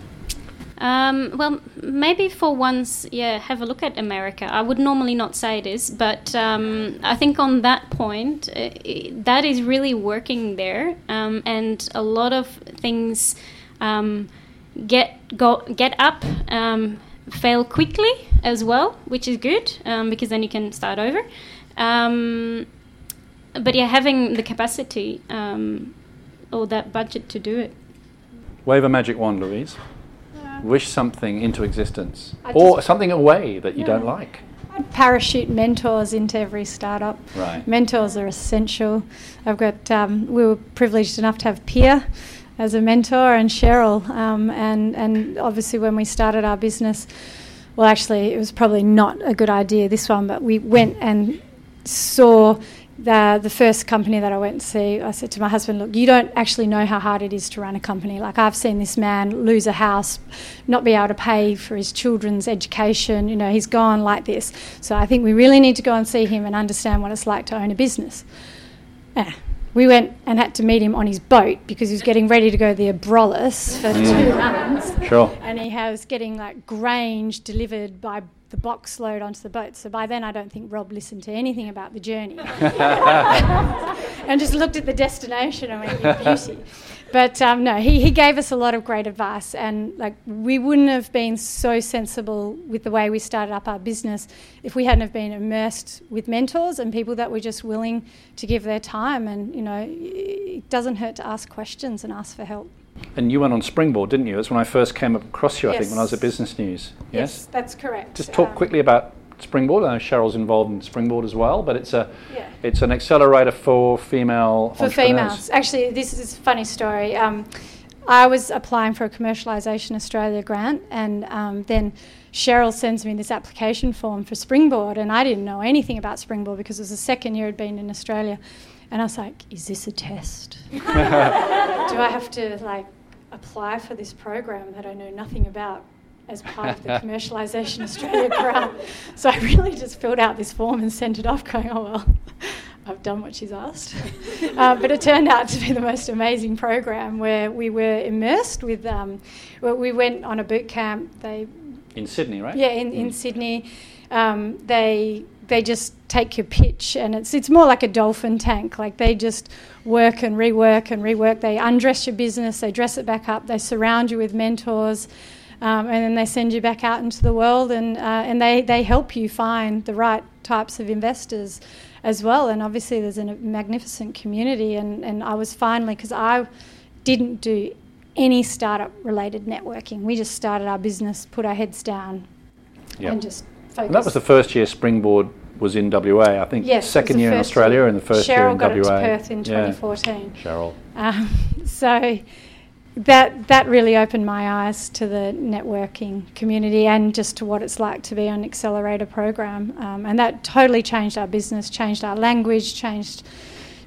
Um, 0.79 1.33
well, 1.35 1.59
maybe 1.83 2.29
for 2.29 2.55
once, 2.55 3.05
yeah, 3.11 3.37
have 3.37 3.61
a 3.61 3.65
look 3.65 3.83
at 3.83 3.97
America. 3.97 4.45
I 4.45 4.61
would 4.61 4.79
normally 4.79 5.13
not 5.13 5.35
say 5.35 5.59
this, 5.59 5.89
but 5.89 6.33
um, 6.35 6.99
I 7.03 7.17
think 7.17 7.37
on 7.37 7.61
that 7.63 7.89
point, 7.89 8.47
uh, 8.55 8.69
that 9.11 9.43
is 9.43 9.61
really 9.61 9.93
working 9.93 10.55
there, 10.55 10.95
um, 11.09 11.43
and 11.45 11.87
a 11.93 12.01
lot 12.01 12.31
of 12.31 12.47
things 12.47 13.35
um, 13.81 14.29
get 14.87 15.19
go 15.35 15.57
get 15.75 15.95
up, 15.99 16.23
um, 16.49 16.97
fail 17.29 17.65
quickly 17.65 18.11
as 18.43 18.63
well, 18.63 18.97
which 19.05 19.27
is 19.27 19.35
good 19.35 19.77
um, 19.83 20.09
because 20.09 20.29
then 20.29 20.41
you 20.43 20.49
can 20.49 20.71
start 20.71 20.97
over. 20.97 21.21
But 23.53 23.73
yeah, 23.75 23.87
having 23.87 24.35
the 24.35 24.43
capacity 24.43 25.21
or 26.51 26.67
that 26.67 26.93
budget 26.93 27.27
to 27.29 27.39
do 27.39 27.57
it. 27.57 27.73
Wave 28.65 28.83
a 28.83 28.89
magic 28.89 29.17
wand, 29.17 29.39
Louise. 29.41 29.75
Wish 30.63 30.87
something 30.87 31.41
into 31.41 31.63
existence, 31.63 32.35
I 32.45 32.51
or 32.53 32.81
something 32.81 33.11
away 33.11 33.59
that 33.59 33.75
you 33.75 33.81
Yeah. 33.81 33.87
don't 33.87 34.05
like. 34.05 34.39
I'd 34.75 34.89
parachute 34.91 35.49
mentors 35.49 36.13
into 36.13 36.37
every 36.39 36.65
startup. 36.65 37.17
Right. 37.35 37.67
Mentors 37.67 38.15
are 38.15 38.27
essential. 38.27 39.03
I've 39.45 39.57
got, 39.57 39.89
um, 39.91 40.27
we 40.27 40.45
were 40.45 40.55
privileged 40.55 41.19
enough 41.19 41.37
to 41.39 41.45
have 41.45 41.65
Pia 41.65 42.05
as 42.57 42.73
a 42.73 42.81
mentor 42.81 43.33
and 43.35 43.49
Cheryl. 43.49 44.07
Um, 44.09 44.49
and, 44.51 44.95
and 44.95 45.37
obviously, 45.37 45.79
when 45.79 45.95
we 45.95 46.05
started 46.05 46.43
our 46.45 46.57
business, 46.57 47.07
well, 47.75 47.87
actually, 47.87 48.33
it 48.33 48.37
was 48.37 48.51
probably 48.51 48.83
not 48.83 49.17
a 49.23 49.33
good 49.33 49.49
idea, 49.49 49.89
this 49.89 50.07
one, 50.09 50.27
but 50.27 50.41
we 50.43 50.59
went 50.59 50.97
and 51.01 51.41
saw 51.85 52.57
the, 53.03 53.39
the 53.41 53.49
first 53.49 53.87
company 53.87 54.19
that 54.19 54.31
I 54.31 54.37
went 54.37 54.61
to 54.61 54.67
see. 54.67 54.99
I 54.99 55.11
said 55.11 55.31
to 55.31 55.39
my 55.39 55.47
husband, 55.47 55.79
Look, 55.79 55.95
you 55.95 56.05
don't 56.05 56.31
actually 56.35 56.67
know 56.67 56.85
how 56.85 56.99
hard 56.99 57.21
it 57.21 57.31
is 57.31 57.49
to 57.51 57.61
run 57.61 57.75
a 57.75 57.79
company. 57.79 58.19
Like, 58.19 58.37
I've 58.37 58.55
seen 58.55 58.79
this 58.79 58.97
man 58.97 59.45
lose 59.45 59.67
a 59.67 59.71
house, 59.71 60.19
not 60.67 60.83
be 60.83 60.93
able 60.93 61.07
to 61.07 61.13
pay 61.13 61.55
for 61.55 61.75
his 61.75 61.91
children's 61.91 62.47
education. 62.47 63.29
You 63.29 63.35
know, 63.35 63.51
he's 63.51 63.67
gone 63.67 64.01
like 64.01 64.25
this. 64.25 64.51
So 64.81 64.95
I 64.95 65.05
think 65.05 65.23
we 65.23 65.33
really 65.33 65.59
need 65.59 65.77
to 65.77 65.81
go 65.81 65.93
and 65.93 66.07
see 66.07 66.25
him 66.25 66.45
and 66.45 66.55
understand 66.55 67.01
what 67.01 67.11
it's 67.11 67.25
like 67.25 67.45
to 67.47 67.55
own 67.55 67.71
a 67.71 67.75
business. 67.75 68.25
Yeah. 69.15 69.33
We 69.73 69.87
went 69.87 70.17
and 70.25 70.39
had 70.39 70.55
to 70.55 70.63
meet 70.63 70.81
him 70.81 70.95
on 70.95 71.07
his 71.07 71.19
boat 71.19 71.59
because 71.67 71.89
he 71.89 71.93
was 71.93 72.01
getting 72.01 72.27
ready 72.27 72.49
to 72.51 72.57
go 72.57 72.71
to 72.71 72.75
the 72.75 72.91
Abrolhos 72.91 73.79
for 73.79 73.93
mm. 73.93 74.03
two 74.03 74.35
months 74.35 75.07
Sure. 75.07 75.37
and 75.41 75.59
he 75.59 75.69
was 75.73 76.05
getting 76.05 76.37
like 76.37 76.65
grange 76.65 77.41
delivered 77.41 78.01
by 78.01 78.23
the 78.49 78.57
box 78.57 78.99
load 78.99 79.21
onto 79.21 79.41
the 79.41 79.49
boat. 79.49 79.75
So 79.75 79.89
by 79.89 80.05
then, 80.05 80.23
I 80.23 80.31
don't 80.31 80.51
think 80.51 80.71
Rob 80.71 80.91
listened 80.91 81.23
to 81.23 81.31
anything 81.31 81.69
about 81.69 81.93
the 81.93 81.99
journey, 81.99 82.39
and 84.27 84.39
just 84.39 84.53
looked 84.53 84.75
at 84.75 84.85
the 84.85 84.93
destination 84.93 85.71
and 85.71 85.81
went, 85.81 86.03
"You 86.03 86.23
beauty." 86.23 86.57
But 87.11 87.41
um, 87.41 87.63
no, 87.63 87.77
he, 87.77 88.01
he 88.01 88.11
gave 88.11 88.37
us 88.37 88.51
a 88.51 88.55
lot 88.55 88.75
of 88.75 88.83
great 88.83 89.07
advice, 89.07 89.55
and 89.55 89.97
like 89.97 90.15
we 90.25 90.59
wouldn't 90.59 90.89
have 90.89 91.11
been 91.11 91.37
so 91.37 91.79
sensible 91.79 92.53
with 92.53 92.83
the 92.83 92.91
way 92.91 93.09
we 93.09 93.19
started 93.19 93.53
up 93.53 93.67
our 93.67 93.79
business 93.79 94.27
if 94.61 94.75
we 94.75 94.85
hadn't 94.85 95.01
have 95.01 95.13
been 95.13 95.31
immersed 95.31 96.03
with 96.09 96.27
mentors 96.27 96.77
and 96.79 96.93
people 96.93 97.15
that 97.15 97.31
were 97.31 97.39
just 97.39 97.63
willing 97.63 98.05
to 98.35 98.45
give 98.45 98.63
their 98.63 98.79
time. 98.79 99.27
And 99.27 99.55
you 99.55 99.61
know, 99.61 99.87
it 99.89 100.69
doesn't 100.69 100.97
hurt 100.97 101.15
to 101.17 101.25
ask 101.25 101.49
questions 101.49 102.03
and 102.03 102.13
ask 102.13 102.35
for 102.35 102.45
help. 102.45 102.69
And 103.15 103.31
you 103.31 103.39
went 103.39 103.53
on 103.53 103.61
Springboard, 103.61 104.09
didn't 104.09 104.27
you? 104.27 104.35
That's 104.35 104.49
when 104.49 104.59
I 104.59 104.63
first 104.63 104.95
came 104.95 105.15
across 105.15 105.61
you, 105.61 105.69
I 105.71 105.77
think, 105.77 105.89
when 105.89 105.99
I 105.99 106.03
was 106.03 106.13
at 106.13 106.21
Business 106.21 106.57
News. 106.57 106.93
Yes? 107.11 107.45
that's 107.51 107.75
correct. 107.75 108.15
Just 108.17 108.31
talk 108.33 108.49
Um, 108.49 108.55
quickly 108.55 108.79
about 108.79 109.13
Springboard. 109.39 109.83
I 109.83 109.93
know 109.93 109.99
Cheryl's 109.99 110.35
involved 110.35 110.71
in 110.71 110.81
Springboard 110.81 111.25
as 111.25 111.33
well, 111.35 111.63
but 111.63 111.75
it's 111.75 111.93
a 111.93 112.07
Yeah. 112.33 112.45
it's 112.61 112.81
an 112.81 112.91
accelerator 112.91 113.51
for 113.51 113.97
female 113.97 114.73
for 114.77 114.89
females. 114.89 115.49
Actually, 115.51 115.91
this 115.91 116.13
is 116.13 116.33
a 116.33 116.41
funny 116.41 116.63
story. 116.65 117.15
Um, 117.15 117.45
I 118.07 118.27
was 118.27 118.51
applying 118.51 118.93
for 118.95 119.05
a 119.05 119.09
Commercialisation 119.09 119.95
Australia 119.95 120.41
grant, 120.43 120.81
and 120.91 121.25
um, 121.25 121.63
then 121.67 121.93
Cheryl 122.31 122.73
sends 122.73 123.05
me 123.05 123.13
this 123.13 123.31
application 123.31 123.93
form 123.93 124.23
for 124.23 124.35
Springboard, 124.35 124.97
and 124.97 125.11
I 125.11 125.23
didn't 125.23 125.45
know 125.45 125.61
anything 125.61 125.97
about 125.97 126.19
Springboard 126.19 126.57
because 126.57 126.79
it 126.79 126.83
was 126.83 126.89
the 126.91 126.97
second 126.97 127.35
year 127.35 127.47
I'd 127.47 127.57
been 127.57 127.79
in 127.79 127.89
Australia, 127.89 128.39
and 128.91 129.01
I 129.01 129.05
was 129.05 129.17
like, 129.17 129.43
"Is 129.49 129.67
this 129.67 129.87
a 129.87 129.91
test? 129.91 130.57
Do 130.71 130.79
I 130.85 132.09
have 132.11 132.29
to 132.31 132.57
like 132.63 132.85
apply 133.31 133.79
for 133.79 133.95
this 133.95 134.13
program 134.13 134.71
that 134.73 134.85
I 134.85 134.93
know 134.93 135.09
nothing 135.09 135.47
about?" 135.47 135.83
As 136.27 136.43
part 136.43 136.77
of 136.77 136.83
the 136.83 136.89
Commercialisation 137.03 137.81
Australia 137.81 138.29
grant. 138.29 138.79
So 139.15 139.31
I 139.31 139.39
really 139.39 139.75
just 139.75 139.99
filled 139.99 140.19
out 140.19 140.37
this 140.37 140.53
form 140.53 140.79
and 140.79 140.93
sent 140.93 141.17
it 141.17 141.25
off, 141.25 141.43
going, 141.43 141.71
oh, 141.71 141.83
well, 141.85 142.05
I've 142.89 143.03
done 143.03 143.21
what 143.21 143.35
she's 143.35 143.51
asked. 143.51 143.95
uh, 144.57 144.75
but 144.75 144.91
it 144.91 145.01
turned 145.01 145.27
out 145.27 145.47
to 145.49 145.59
be 145.59 145.73
the 145.73 145.81
most 145.81 146.09
amazing 146.09 146.57
program 146.57 147.19
where 147.19 147.51
we 147.51 147.69
were 147.69 147.99
immersed 148.01 148.63
with, 148.63 148.85
um, 148.85 149.21
well, 149.61 149.75
we 149.75 149.91
went 149.91 150.25
on 150.25 150.39
a 150.39 150.43
boot 150.43 150.67
camp. 150.67 151.21
They, 151.21 151.47
In 151.95 152.07
Sydney, 152.07 152.41
right? 152.41 152.55
yeah, 152.55 152.69
in, 152.69 152.93
in 152.93 153.09
Mm. 153.09 153.13
Sydney. 153.13 153.65
Um, 154.11 154.57
they, 154.65 155.23
they 155.47 155.61
just 155.61 155.93
take 156.07 156.35
your 156.37 156.45
pitch 156.45 156.95
and 156.95 157.13
it's, 157.13 157.33
it's 157.35 157.49
more 157.49 157.65
like 157.65 157.83
a 157.83 157.87
dolphin 157.87 158.37
tank. 158.39 158.79
Like 158.79 158.97
they 158.97 159.13
just 159.13 159.49
work 159.85 160.23
and 160.23 160.35
rework 160.35 160.89
and 160.91 161.03
rework. 161.03 161.41
They 161.41 161.57
undress 161.59 162.07
your 162.07 162.15
business, 162.15 162.59
they 162.59 162.71
dress 162.71 162.97
it 162.97 163.05
back 163.05 163.29
up, 163.29 163.45
they 163.47 163.57
surround 163.59 164.09
you 164.11 164.17
with 164.17 164.33
mentors. 164.33 165.07
Um, 165.61 165.87
and 165.87 166.03
then 166.03 166.15
they 166.15 166.25
send 166.25 166.53
you 166.53 166.61
back 166.61 166.83
out 166.85 167.01
into 167.03 167.21
the 167.21 167.33
world 167.33 167.69
and, 167.71 167.97
uh, 167.97 168.01
and 168.01 168.41
they, 168.41 168.61
they 168.61 168.81
help 168.81 169.15
you 169.15 169.27
find 169.27 169.83
the 169.85 169.93
right 169.93 170.23
types 170.41 170.79
of 170.79 170.89
investors 170.89 171.59
as 172.01 172.23
well. 172.23 172.47
And 172.47 172.63
obviously, 172.63 173.01
there's 173.01 173.17
a 173.17 173.25
magnificent 173.25 174.15
community. 174.15 174.75
And, 174.75 175.03
and 175.03 175.21
I 175.21 175.33
was 175.33 175.53
finally, 175.53 175.95
because 175.95 176.13
I 176.13 176.47
didn't 177.03 177.41
do 177.41 177.75
any 178.19 178.43
startup 178.43 178.91
related 179.03 179.45
networking, 179.45 180.01
we 180.01 180.15
just 180.15 180.35
started 180.35 180.67
our 180.67 180.77
business, 180.77 181.25
put 181.31 181.45
our 181.45 181.55
heads 181.55 181.81
down, 181.81 182.27
Yep. 182.99 183.11
and 183.13 183.21
just 183.21 183.45
focused. 183.69 183.77
And 183.79 183.95
that 183.95 184.05
was 184.05 184.13
the 184.13 184.21
first 184.21 184.53
year 184.53 184.65
Springboard 184.65 185.27
was 185.59 185.75
in 185.75 185.89
WA. 185.89 186.41
I 186.41 186.45
think 186.45 186.65
Yes, 186.65 186.87
second 186.89 187.15
the 187.17 187.23
year 187.23 187.31
in 187.31 187.39
Australia 187.39 187.79
year. 187.79 187.87
and 187.87 187.97
the 187.97 188.01
first 188.05 188.27
Cheryl 188.29 188.37
year 188.37 188.49
in 188.49 188.57
got 188.57 188.71
WA. 188.75 188.77
it 188.77 188.83
to 188.83 189.07
Perth 189.17 189.31
in 189.31 189.37
Yeah. 189.39 189.43
2014. 189.71 190.33
Cheryl. 190.43 190.73
Um, 190.95 191.29
so 191.65 192.19
that 192.97 193.47
that 193.47 193.67
really 193.67 193.95
opened 193.95 194.25
my 194.25 194.65
eyes 194.65 194.89
to 194.89 195.07
the 195.07 195.33
networking 195.39 196.23
community 196.35 196.87
and 196.87 197.15
just 197.15 197.37
to 197.37 197.45
what 197.45 197.61
it's 197.61 197.79
like 197.79 198.01
to 198.03 198.15
be 198.15 198.27
on 198.27 198.39
an 198.39 198.45
accelerator 198.45 199.05
program. 199.05 199.73
Um, 199.79 200.05
and 200.05 200.19
that 200.19 200.43
totally 200.43 200.81
changed 200.83 201.17
our 201.17 201.27
business, 201.27 201.69
changed 201.69 202.03
our 202.03 202.15
language, 202.17 202.75
changed 202.75 203.23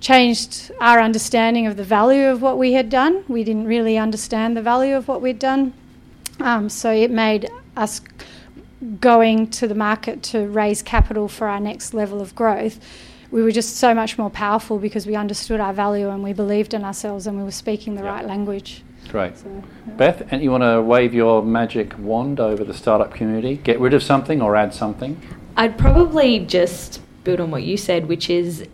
changed 0.03 0.73
our 0.81 1.01
understanding 1.01 1.67
of 1.67 1.77
the 1.77 1.85
value 1.85 2.27
of 2.27 2.43
what 2.43 2.59
we 2.59 2.73
had 2.73 2.91
done. 2.91 3.25
We 3.29 3.45
didn't 3.45 3.67
really 3.67 3.97
understand 3.97 4.57
the 4.57 4.63
value 4.63 4.97
of 4.97 5.07
what 5.07 5.23
we'd 5.23 5.39
done. 5.39 5.73
Um, 6.41 6.69
so 6.69 6.93
it 6.93 7.11
made 7.11 7.49
us 7.77 8.01
going 9.01 9.49
to 9.49 9.69
the 9.69 9.77
market 9.77 10.23
to 10.25 10.49
raise 10.49 10.83
capital 10.83 11.29
for 11.29 11.47
our 11.47 11.61
next 11.61 11.95
level 11.95 12.21
of 12.21 12.35
growth. 12.35 12.81
We 13.31 13.43
were 13.43 13.53
just 13.53 13.77
so 13.77 13.95
much 13.95 14.19
more 14.19 14.29
powerful 14.29 14.79
because 14.79 15.07
we 15.07 15.15
understood 15.15 15.61
our 15.61 15.73
value 15.73 16.11
and 16.11 16.23
we 16.23 16.33
believed 16.33 16.75
in 16.75 16.85
ourselves 16.85 17.29
and 17.29 17.39
we 17.39 17.45
were 17.45 17.53
speaking 17.53 17.95
the 17.95 18.03
Yeah. 18.03 18.11
right 18.11 18.27
language. 18.27 18.83
Great. 19.09 19.39
So, 19.39 19.63
Beth, 19.97 20.27
and 20.33 20.43
you 20.43 20.51
want 20.51 20.65
to 20.65 20.83
wave 20.83 21.15
your 21.15 21.43
magic 21.45 21.95
wand 21.99 22.41
over 22.41 22.65
the 22.65 22.75
startup 22.75 23.15
community? 23.15 23.61
Get 23.63 23.79
rid 23.79 23.95
of 23.95 24.03
something 24.03 24.43
or 24.43 24.57
add 24.57 24.75
something? 24.75 25.17
I'd 25.57 25.79
probably 25.79 26.41
just 26.41 27.01
build 27.23 27.41
on 27.41 27.53
what 27.53 27.63
you 27.63 27.77
said, 27.77 28.09
which 28.09 28.29
is 28.29 28.67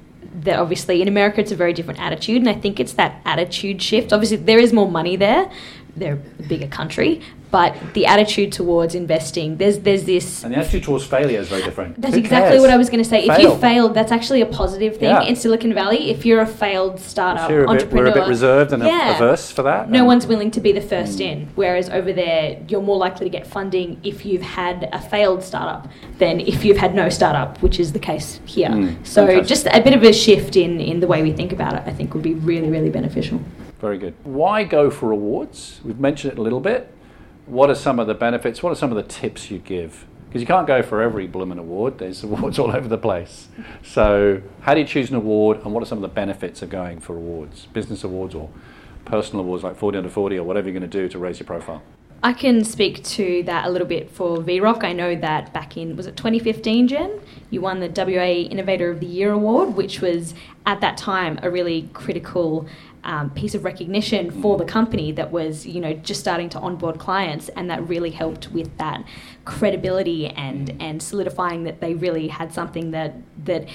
that 0.45 0.59
obviously 0.59 1.03
in 1.03 1.09
America 1.09 1.41
it's 1.41 1.53
a 1.53 1.57
very 1.57 1.73
different 1.73 2.01
attitude, 2.01 2.39
and 2.39 2.49
I 2.49 2.55
think 2.55 2.81
it's 2.81 2.95
that 2.95 3.21
attitude 3.25 3.83
shift. 3.83 4.13
Obviously, 4.13 4.37
there 4.37 4.59
is 4.59 4.73
more 4.73 4.91
money 4.91 5.17
there, 5.17 5.51
they're 5.97 6.15
a 6.39 6.43
bigger 6.43 6.69
country, 6.69 7.21
but 7.51 7.77
the 7.95 8.07
attitude 8.07 8.53
towards 8.53 8.95
investing, 8.95 9.57
there's 9.57 9.79
there's 9.81 10.05
this. 10.05 10.45
And 10.45 10.53
the 10.55 10.59
attitude 10.59 10.85
towards 10.85 11.05
failure 11.07 11.41
is 11.41 11.49
very 11.49 11.63
different. 11.63 12.01
That's 12.01 12.15
Who 12.15 12.21
exactly 12.21 12.51
cares? 12.53 12.61
what 12.61 12.71
I 12.71 12.77
was 12.77 12.91
going 12.91 13.03
to 13.03 13.09
say. 13.09 13.25
If 13.25 13.39
you 13.39 13.57
failed, 13.57 13.95
that's 13.95 14.13
actually 14.13 14.41
a 14.41 14.47
positive 14.47 14.97
thing 14.97 15.09
Yeah. 15.11 15.23
in 15.23 15.37
Silicon 15.37 15.73
Valley. 15.75 16.11
If 16.11 16.27
you're 16.27 16.41
a 16.41 16.47
failed 16.47 17.01
startup 17.01 17.51
a, 17.51 17.53
bit, 17.55 17.69
entrepreneur, 17.69 18.05
we're 18.05 18.11
a 18.11 18.15
bit 18.15 18.29
reserved 18.29 18.73
and 18.73 18.83
Yeah. 18.83 19.17
averse 19.17 19.51
for 19.51 19.63
that. 19.63 19.91
no 19.91 20.05
one's 20.05 20.27
willing 20.27 20.51
to 20.53 20.61
be 20.61 20.73
the 20.73 20.81
first 20.81 21.21
in. 21.21 21.49
Whereas 21.55 21.89
over 21.91 22.13
there, 22.13 22.59
you're 22.69 22.83
more 22.83 22.97
likely 22.97 23.27
to 23.27 23.31
get 23.31 23.47
funding 23.47 23.99
if 24.03 24.25
you've 24.27 24.43
had 24.43 24.89
a 24.93 25.01
failed 25.01 25.43
startup 25.43 25.89
than 26.19 26.41
if 26.41 26.65
you've 26.65 26.79
had 26.79 26.95
no 26.95 27.09
startup, 27.09 27.61
which 27.63 27.81
is 27.81 27.93
the 27.93 27.99
case 27.99 28.41
here. 28.45 28.69
Mm, 28.69 29.07
so 29.07 29.27
fantastic. 29.27 29.47
just 29.49 29.67
a 29.67 29.81
bit 29.83 29.95
of 29.95 30.03
a 30.03 30.13
shift 30.13 30.57
in, 30.57 30.81
in 30.81 31.01
the 31.01 31.07
way 31.07 31.23
we 31.23 31.33
think 31.33 31.53
about 31.53 31.75
it, 31.75 31.83
I 31.87 31.93
think 31.93 32.15
would 32.15 32.23
be 32.23 32.35
really, 32.35 32.69
really 32.69 32.91
beneficial. 32.91 33.41
Very 33.81 33.99
good. 33.99 34.15
Why 34.25 34.65
go 34.65 34.91
for 34.91 35.13
awards? 35.13 35.81
We've 35.85 36.01
mentioned 36.01 36.33
it 36.33 36.39
a 36.39 36.43
little 36.43 36.61
bit. 36.61 36.93
What 37.49 37.71
are 37.71 37.75
some 37.75 37.99
of 37.99 38.07
the 38.07 38.15
benefits? 38.15 38.63
What 38.63 38.73
are 38.73 38.75
some 38.75 38.91
of 38.91 38.97
the 38.97 39.03
tips 39.03 39.51
you 39.51 39.59
give? 39.59 40.05
Because 40.27 40.43
you 40.43 40.47
can't 40.47 40.67
go 40.67 40.83
for 40.83 41.01
every 41.01 41.27
Bloomin' 41.27 41.59
award. 41.59 41.97
There's 41.97 42.23
awards 42.25 42.59
all 42.59 42.71
over 42.71 42.87
the 42.87 42.99
place. 42.99 43.49
So, 43.83 44.43
how 44.61 44.75
do 44.75 44.81
you 44.81 44.87
choose 44.87 45.09
an 45.09 45.17
award, 45.17 45.65
and 45.65 45.73
what 45.73 45.83
are 45.83 45.87
some 45.87 45.97
of 45.97 46.03
the 46.03 46.15
benefits 46.15 46.61
of 46.61 46.69
going 46.69 47.01
for 47.01 47.17
awards, 47.17 47.65
business 47.73 48.05
awards 48.05 48.35
or 48.35 48.51
personal 49.07 49.43
awards 49.43 49.65
like 49.65 49.77
40 49.77 49.97
under 49.97 50.11
40 50.11 50.37
or 50.37 50.45
whatever 50.45 50.69
you're 50.69 50.79
going 50.79 50.91
to 50.91 50.99
do 51.01 51.09
to 51.09 51.19
raise 51.19 51.41
your 51.41 51.47
profile? 51.47 51.83
I 52.23 52.33
can 52.33 52.65
speak 52.65 53.03
to 53.05 53.45
that 53.45 53.65
a 53.65 53.71
little 53.71 53.87
bit 53.87 54.11
for 54.11 54.39
VROC. 54.39 54.83
I 54.83 54.93
know 54.93 55.15
that 55.15 55.53
back 55.55 55.77
in, 55.77 55.97
was 55.97 56.07
it 56.07 56.17
2015, 56.17 56.89
Jen? 56.89 57.21
You 57.49 57.61
won 57.61 57.79
the 57.79 57.89
WA 57.89 58.51
Innovator 58.51 58.91
of 58.91 58.99
the 59.01 59.07
Year 59.07 59.31
award, 59.31 59.75
which 59.75 60.01
was 60.01 60.35
at 60.67 60.81
that 60.81 60.97
time 60.97 61.39
a 61.43 61.51
really 61.51 61.89
critical 61.95 62.67
um, 63.05 63.31
piece 63.31 63.55
of 63.55 63.65
recognition 63.65 64.31
for 64.43 64.57
the 64.59 64.65
company 64.65 65.13
that 65.13 65.31
was, 65.31 65.67
you 65.67 65.81
know, 65.81 65.93
just 65.95 66.21
starting 66.21 66.49
to 66.51 66.59
onboard 66.59 66.99
clients, 66.99 67.49
and 67.51 67.71
that 67.71 67.87
really 67.89 68.11
helped 68.11 68.51
with 68.51 68.77
that 68.79 69.05
credibility 69.45 70.27
and 70.29 70.77
and 70.81 71.03
solidifying 71.03 71.65
that 71.65 71.81
they 71.81 71.95
really 71.95 72.29
had 72.29 72.53
something 72.53 72.91
that 72.93 73.15
that. 73.45 73.69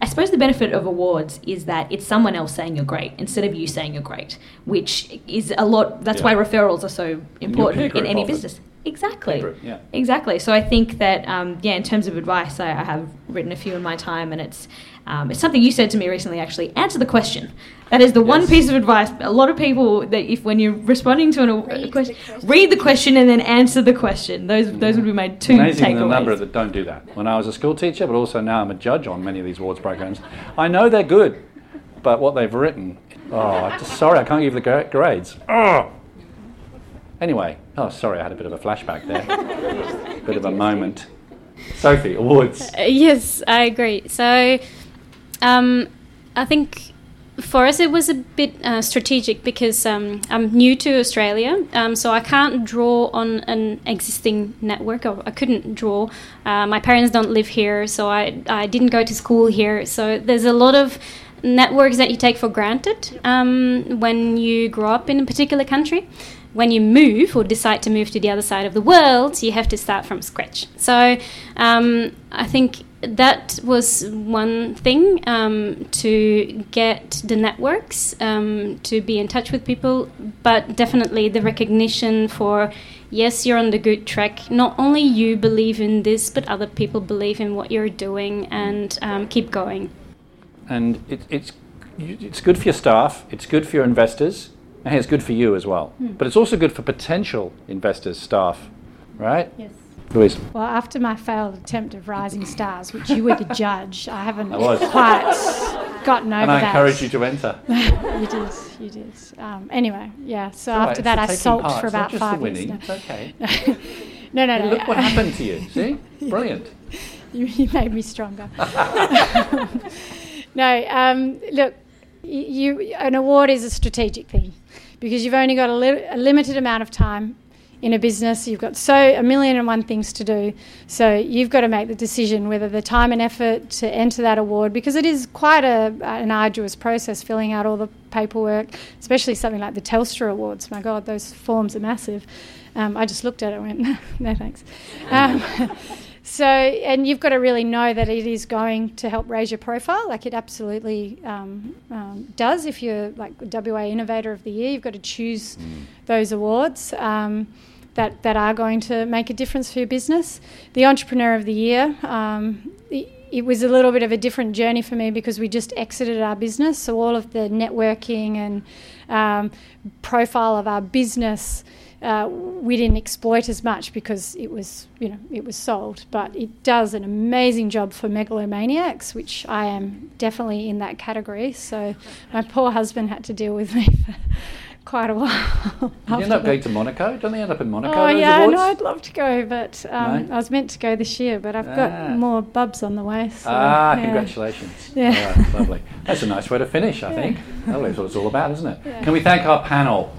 I 0.00 0.06
suppose 0.06 0.30
the 0.30 0.38
benefit 0.38 0.72
of 0.72 0.86
awards 0.86 1.40
is 1.44 1.64
that 1.64 1.90
it's 1.90 2.06
someone 2.06 2.36
else 2.36 2.54
saying 2.54 2.76
you're 2.76 2.84
great 2.84 3.14
instead 3.18 3.42
of 3.42 3.52
you 3.52 3.66
saying 3.66 3.94
you're 3.94 4.02
great, 4.02 4.38
which 4.64 5.20
is 5.26 5.52
a 5.58 5.66
lot. 5.66 6.04
That's 6.04 6.20
Yeah. 6.20 6.26
way 6.26 6.34
referrals 6.34 6.84
are 6.84 6.88
so 6.88 7.20
important 7.40 7.96
in 7.96 8.06
any 8.06 8.20
often. 8.22 8.32
business. 8.32 8.60
Exactly. 8.84 9.44
Yeah. 9.60 9.78
Exactly. 9.92 10.38
So 10.38 10.52
I 10.52 10.62
think 10.62 10.98
that 10.98 11.26
um, 11.26 11.58
yeah, 11.62 11.72
in 11.74 11.82
terms 11.82 12.06
of 12.06 12.16
advice, 12.16 12.60
I, 12.60 12.70
I 12.70 12.84
have 12.84 13.08
written 13.26 13.50
a 13.50 13.56
few 13.56 13.74
in 13.74 13.82
my 13.82 13.96
time, 13.96 14.30
and 14.30 14.40
it's 14.40 14.68
um, 15.08 15.30
it's 15.30 15.40
something 15.40 15.62
you 15.62 15.72
said 15.72 15.90
to 15.90 15.96
me 15.96 16.06
recently. 16.08 16.38
Actually, 16.38 16.76
answer 16.76 16.98
the 16.98 17.06
question. 17.06 17.50
That 17.90 18.02
is 18.02 18.12
the 18.12 18.22
one 18.22 18.46
piece 18.46 18.68
of 18.68 18.74
advice. 18.74 19.10
A 19.20 19.32
lot 19.32 19.48
of 19.48 19.56
people 19.56 20.06
that 20.06 20.30
if 20.30 20.44
when 20.44 20.58
you're 20.58 20.74
responding 20.74 21.32
to 21.32 21.42
an, 21.42 21.48
a 21.48 21.56
Read 21.56 21.90
question, 21.92 22.14
question. 22.26 22.48
read 22.48 22.70
the 22.70 22.76
question 22.76 23.16
and 23.16 23.28
then 23.28 23.40
answer 23.40 23.80
the 23.80 23.94
question. 23.94 24.46
Those 24.46 24.70
those 24.78 24.96
would 24.96 25.06
be 25.06 25.12
my 25.12 25.28
two 25.28 25.54
Amazing 25.54 25.96
the 25.96 26.04
number 26.04 26.36
that 26.36 26.52
don't 26.52 26.72
do 26.72 26.84
that. 26.84 27.16
When 27.16 27.26
I 27.26 27.38
was 27.38 27.46
a 27.46 27.54
school 27.54 27.74
teacher, 27.74 28.06
but 28.06 28.14
also 28.14 28.42
now 28.42 28.60
I'm 28.60 28.70
a 28.70 28.74
judge 28.74 29.06
on 29.06 29.24
many 29.24 29.38
of 29.38 29.46
these 29.46 29.58
awards 29.58 29.80
programs, 29.80 30.20
I 30.58 30.68
know 30.68 30.90
they're 30.90 31.02
good, 31.02 31.42
but 32.02 32.20
what 32.20 32.34
they've 32.34 32.52
written, 32.52 32.98
oh, 33.32 33.70
just 33.78 33.96
sorry, 33.96 34.18
I 34.18 34.24
can't 34.24 34.42
give 34.42 34.52
the 34.52 34.88
grades. 34.90 35.36
Oh. 35.48 35.90
Anyway, 37.20 37.56
oh, 37.78 37.88
sorry, 37.88 38.20
I 38.20 38.24
had 38.24 38.32
a 38.32 38.36
bit 38.36 38.46
of 38.46 38.52
a 38.52 38.58
flashback 38.58 39.06
there, 39.06 40.20
bit 40.26 40.36
of 40.36 40.44
a 40.44 40.50
moment. 40.50 41.06
Sophie, 41.76 42.14
awards. 42.14 42.70
Uh, 42.78 42.82
yes, 42.82 43.42
I 43.46 43.64
agree. 43.64 44.06
So, 44.08 44.58
um, 45.42 45.88
I 46.36 46.44
think 46.44 46.92
for 47.40 47.66
us 47.66 47.78
it 47.78 47.90
was 47.90 48.08
a 48.08 48.14
bit 48.14 48.54
uh, 48.64 48.82
strategic 48.82 49.44
because 49.44 49.86
um, 49.86 50.20
I'm 50.28 50.52
new 50.52 50.74
to 50.76 50.98
Australia, 50.98 51.64
um, 51.72 51.94
so 51.94 52.10
I 52.10 52.20
can't 52.20 52.64
draw 52.64 53.10
on 53.12 53.40
an 53.40 53.80
existing 53.86 54.54
network. 54.60 55.06
Or 55.06 55.22
I 55.24 55.30
couldn't 55.30 55.74
draw. 55.74 56.10
Uh, 56.44 56.66
my 56.66 56.80
parents 56.80 57.12
don't 57.12 57.30
live 57.30 57.48
here, 57.48 57.86
so 57.86 58.08
I 58.08 58.42
I 58.48 58.66
didn't 58.66 58.88
go 58.88 59.04
to 59.04 59.14
school 59.14 59.46
here. 59.46 59.86
So 59.86 60.18
there's 60.18 60.44
a 60.44 60.52
lot 60.52 60.74
of 60.74 60.98
networks 61.42 61.96
that 61.98 62.10
you 62.10 62.16
take 62.16 62.36
for 62.36 62.48
granted 62.48 63.20
um, 63.22 64.00
when 64.00 64.36
you 64.36 64.68
grow 64.68 64.90
up 64.90 65.08
in 65.08 65.20
a 65.20 65.24
particular 65.26 65.64
country. 65.64 66.08
When 66.54 66.72
you 66.72 66.80
move 66.80 67.36
or 67.36 67.44
decide 67.44 67.82
to 67.82 67.90
move 67.90 68.10
to 68.10 68.18
the 68.18 68.30
other 68.30 68.42
side 68.42 68.66
of 68.66 68.74
the 68.74 68.80
world, 68.80 69.42
you 69.42 69.52
have 69.52 69.68
to 69.68 69.76
start 69.76 70.06
from 70.06 70.22
scratch. 70.22 70.66
So 70.76 71.18
um, 71.56 72.16
I 72.32 72.46
think 72.46 72.82
that 73.00 73.60
was 73.62 74.06
one 74.06 74.74
thing 74.74 75.22
um, 75.26 75.84
to 75.92 76.64
get 76.70 77.22
the 77.24 77.36
networks 77.36 78.16
um, 78.20 78.78
to 78.80 79.00
be 79.00 79.18
in 79.18 79.28
touch 79.28 79.52
with 79.52 79.64
people, 79.64 80.10
but 80.42 80.74
definitely 80.74 81.28
the 81.28 81.40
recognition 81.40 82.26
for 82.28 82.72
yes, 83.10 83.46
you're 83.46 83.58
on 83.58 83.70
the 83.70 83.78
good 83.78 84.06
track. 84.06 84.50
Not 84.50 84.74
only 84.78 85.00
you 85.00 85.36
believe 85.36 85.80
in 85.80 86.02
this, 86.02 86.28
but 86.28 86.46
other 86.48 86.66
people 86.66 87.00
believe 87.00 87.40
in 87.40 87.54
what 87.54 87.70
you're 87.70 87.88
doing 87.88 88.46
and 88.46 88.98
um, 89.00 89.28
keep 89.28 89.50
going. 89.50 89.90
And 90.68 91.02
it, 91.08 91.20
it's, 91.30 91.52
it's 91.98 92.40
good 92.40 92.58
for 92.58 92.64
your 92.64 92.74
staff, 92.74 93.24
it's 93.30 93.46
good 93.46 93.66
for 93.66 93.76
your 93.76 93.84
investors, 93.84 94.50
and 94.84 94.94
it's 94.94 95.06
good 95.06 95.22
for 95.22 95.32
you 95.32 95.54
as 95.54 95.66
well. 95.66 95.92
But 95.98 96.26
it's 96.26 96.36
also 96.36 96.56
good 96.56 96.72
for 96.72 96.82
potential 96.82 97.52
investors, 97.68 98.18
staff, 98.18 98.68
right? 99.16 99.52
Yes. 99.56 99.70
Louise. 100.14 100.38
Well, 100.54 100.64
after 100.64 100.98
my 100.98 101.16
failed 101.16 101.54
attempt 101.56 101.94
of 101.94 102.08
Rising 102.08 102.46
Stars, 102.46 102.92
which 102.92 103.10
you 103.10 103.24
were 103.24 103.34
the 103.34 103.44
judge, 103.54 104.08
I 104.08 104.24
haven't 104.24 104.52
I 104.52 104.76
quite 104.90 106.02
gotten 106.04 106.32
over 106.32 106.42
And 106.42 106.50
I 106.50 106.60
that. 106.60 106.66
encourage 106.68 107.02
you 107.02 107.08
to 107.10 107.24
enter. 107.24 107.58
you 107.68 108.26
did, 108.26 108.48
you 108.80 108.90
did. 108.90 109.12
Um, 109.38 109.68
anyway, 109.70 110.10
yeah. 110.24 110.50
So 110.52 110.72
right, 110.72 110.88
after 110.88 111.02
that, 111.02 111.18
I 111.18 111.26
sulked 111.34 111.64
part, 111.64 111.80
for 111.80 111.86
it's 111.88 111.94
about 111.94 112.12
five 112.12 112.40
winning. 112.40 112.68
No. 112.70 112.74
It's 112.76 112.90
okay. 112.90 113.34
no, 114.32 114.46
no, 114.46 114.58
no. 114.58 114.70
Look 114.70 114.88
what 114.88 114.96
happened 114.96 115.34
to 115.34 115.44
you. 115.44 115.68
See? 115.70 115.98
Brilliant. 116.28 116.70
you, 117.34 117.44
you 117.46 117.68
made 117.72 117.92
me 117.92 118.00
stronger. 118.00 118.48
no, 120.54 120.86
um, 120.88 121.38
look, 121.52 121.74
you 122.22 122.94
an 122.94 123.14
award 123.14 123.50
is 123.50 123.62
a 123.64 123.70
strategic 123.70 124.26
thing 124.28 124.54
because 125.00 125.24
you've 125.24 125.34
only 125.34 125.54
got 125.54 125.68
a, 125.68 125.74
li- 125.74 126.04
a 126.08 126.16
limited 126.16 126.56
amount 126.56 126.82
of 126.82 126.90
time 126.90 127.36
in 127.80 127.92
a 127.92 127.98
business. 127.98 128.48
You've 128.48 128.60
got 128.60 128.76
so 128.76 128.94
a 128.94 129.22
million 129.22 129.56
and 129.56 129.66
one 129.66 129.82
things 129.82 130.12
to 130.14 130.24
do. 130.24 130.52
So 130.86 131.14
you've 131.14 131.50
got 131.50 131.60
to 131.62 131.68
make 131.68 131.88
the 131.88 131.94
decision 131.94 132.48
whether 132.48 132.68
the 132.68 132.82
time 132.82 133.12
and 133.12 133.22
effort 133.22 133.70
to 133.70 133.88
enter 133.88 134.22
that 134.22 134.38
award 134.38 134.72
because 134.72 134.96
it 134.96 135.06
is 135.06 135.26
quite 135.32 135.64
a 135.64 135.94
an 136.02 136.30
arduous 136.30 136.74
process 136.74 137.22
filling 137.22 137.52
out 137.52 137.66
all 137.66 137.76
the 137.76 137.88
paperwork, 138.10 138.68
especially 139.00 139.34
something 139.34 139.60
like 139.60 139.74
the 139.74 139.80
Telstra 139.80 140.30
Awards. 140.30 140.70
My 140.70 140.80
God, 140.80 141.06
those 141.06 141.32
forms 141.32 141.76
are 141.76 141.80
massive. 141.80 142.26
Um, 142.74 142.96
I 142.96 143.06
just 143.06 143.24
looked 143.24 143.42
at 143.42 143.52
it 143.52 143.56
and 143.56 143.80
went, 143.80 143.98
no 144.20 144.34
thanks. 144.34 144.64
Um, 145.10 145.42
so, 146.30 146.44
and 146.44 147.06
you've 147.06 147.20
got 147.20 147.30
to 147.30 147.36
really 147.36 147.64
know 147.64 147.94
that 147.94 148.10
it 148.10 148.26
is 148.26 148.44
going 148.44 148.94
to 148.96 149.08
help 149.08 149.30
raise 149.30 149.50
your 149.50 149.56
profile, 149.56 150.06
like 150.08 150.26
it 150.26 150.34
absolutely 150.34 151.18
um, 151.24 151.74
um, 151.90 152.28
does. 152.36 152.66
If 152.66 152.82
you're 152.82 153.08
like 153.12 153.32
WA 153.40 153.84
Innovator 153.84 154.30
of 154.30 154.44
the 154.44 154.50
Year, 154.50 154.72
you've 154.72 154.82
got 154.82 154.92
to 154.92 154.98
choose 154.98 155.56
those 156.04 156.30
awards 156.30 156.92
um, 156.92 157.46
that 157.94 158.22
that 158.24 158.36
are 158.36 158.52
going 158.52 158.78
to 158.80 159.06
make 159.06 159.30
a 159.30 159.32
difference 159.32 159.72
for 159.72 159.78
your 159.78 159.88
business. 159.88 160.42
The 160.74 160.84
Entrepreneur 160.84 161.34
of 161.34 161.46
the 161.46 161.54
Year. 161.54 161.96
Um, 162.02 162.72
it, 162.90 163.10
it 163.32 163.46
was 163.46 163.62
a 163.62 163.68
little 163.68 163.90
bit 163.90 164.02
of 164.02 164.12
a 164.12 164.18
different 164.18 164.54
journey 164.54 164.82
for 164.82 164.96
me 164.96 165.10
because 165.10 165.38
we 165.40 165.48
just 165.48 165.72
exited 165.78 166.20
our 166.20 166.36
business. 166.36 166.78
So 166.78 167.00
all 167.00 167.16
of 167.16 167.32
the 167.32 167.48
networking 167.48 168.36
and 168.36 168.62
um, 169.08 169.50
profile 170.02 170.58
of 170.58 170.68
our 170.68 170.82
business 170.82 171.64
uh, 172.02 172.28
we 172.30 172.76
didn't 172.76 172.96
exploit 172.96 173.48
as 173.48 173.64
much 173.64 173.92
because 173.92 174.34
it 174.36 174.50
was, 174.50 174.86
you 175.00 175.08
know, 175.08 175.18
it 175.32 175.44
was 175.44 175.56
sold. 175.56 176.04
But 176.10 176.34
it 176.36 176.62
does 176.62 176.94
an 176.94 177.04
amazing 177.04 177.70
job 177.70 177.92
for 177.92 178.08
megalomaniacs, 178.08 179.14
which 179.14 179.44
I 179.48 179.66
am 179.66 180.10
definitely 180.18 180.68
in 180.68 180.78
that 180.78 180.98
category. 180.98 181.52
So 181.52 181.94
my 182.32 182.42
poor 182.42 182.70
husband 182.70 183.10
had 183.10 183.24
to 183.24 183.32
deal 183.32 183.54
with 183.54 183.74
me 183.74 183.84
for 184.06 184.14
quite 184.84 185.10
a 185.10 185.14
while. 185.14 185.92
You 186.08 186.16
end 186.22 186.32
up 186.32 186.44
going 186.44 186.60
to 186.62 186.68
Monaco? 186.68 187.16
Don't 187.18 187.32
they 187.32 187.42
end 187.42 187.50
up 187.50 187.60
in 187.60 187.68
Monaco? 187.70 187.94
Oh 188.00 188.06
yeah, 188.08 188.38
awards? 188.44 188.56
no, 188.56 188.62
I'd 188.62 188.80
love 188.80 189.02
to 189.02 189.12
go, 189.12 189.44
but 189.44 189.84
um, 189.90 190.28
No? 190.28 190.34
I 190.34 190.36
was 190.36 190.50
meant 190.50 190.70
to 190.70 190.78
go 190.78 190.94
this 190.96 191.18
year, 191.20 191.38
but 191.40 191.54
I've 191.56 191.68
Ah. 191.68 191.74
got 191.76 192.10
more 192.16 192.40
bubs 192.42 192.82
on 192.82 192.94
the 192.94 193.02
way. 193.04 193.28
So, 193.28 193.50
Ah, 193.52 193.96
yeah. 193.96 194.02
congratulations. 194.04 194.92
Yeah. 194.94 195.36
Right, 195.36 195.54
lovely. 195.54 195.82
That's 196.04 196.22
a 196.22 196.26
nice 196.26 196.48
way 196.48 196.58
to 196.58 196.66
finish, 196.66 197.02
I 197.02 197.12
think. 197.20 197.38
Lovely, 197.66 197.88
that's 197.88 197.98
what 197.98 198.04
it's 198.06 198.16
all 198.16 198.28
about, 198.28 198.50
isn't 198.52 198.66
it? 198.66 199.02
Can 199.02 199.12
we 199.12 199.20
thank 199.20 199.42
our 199.46 199.62
panel? 199.64 200.10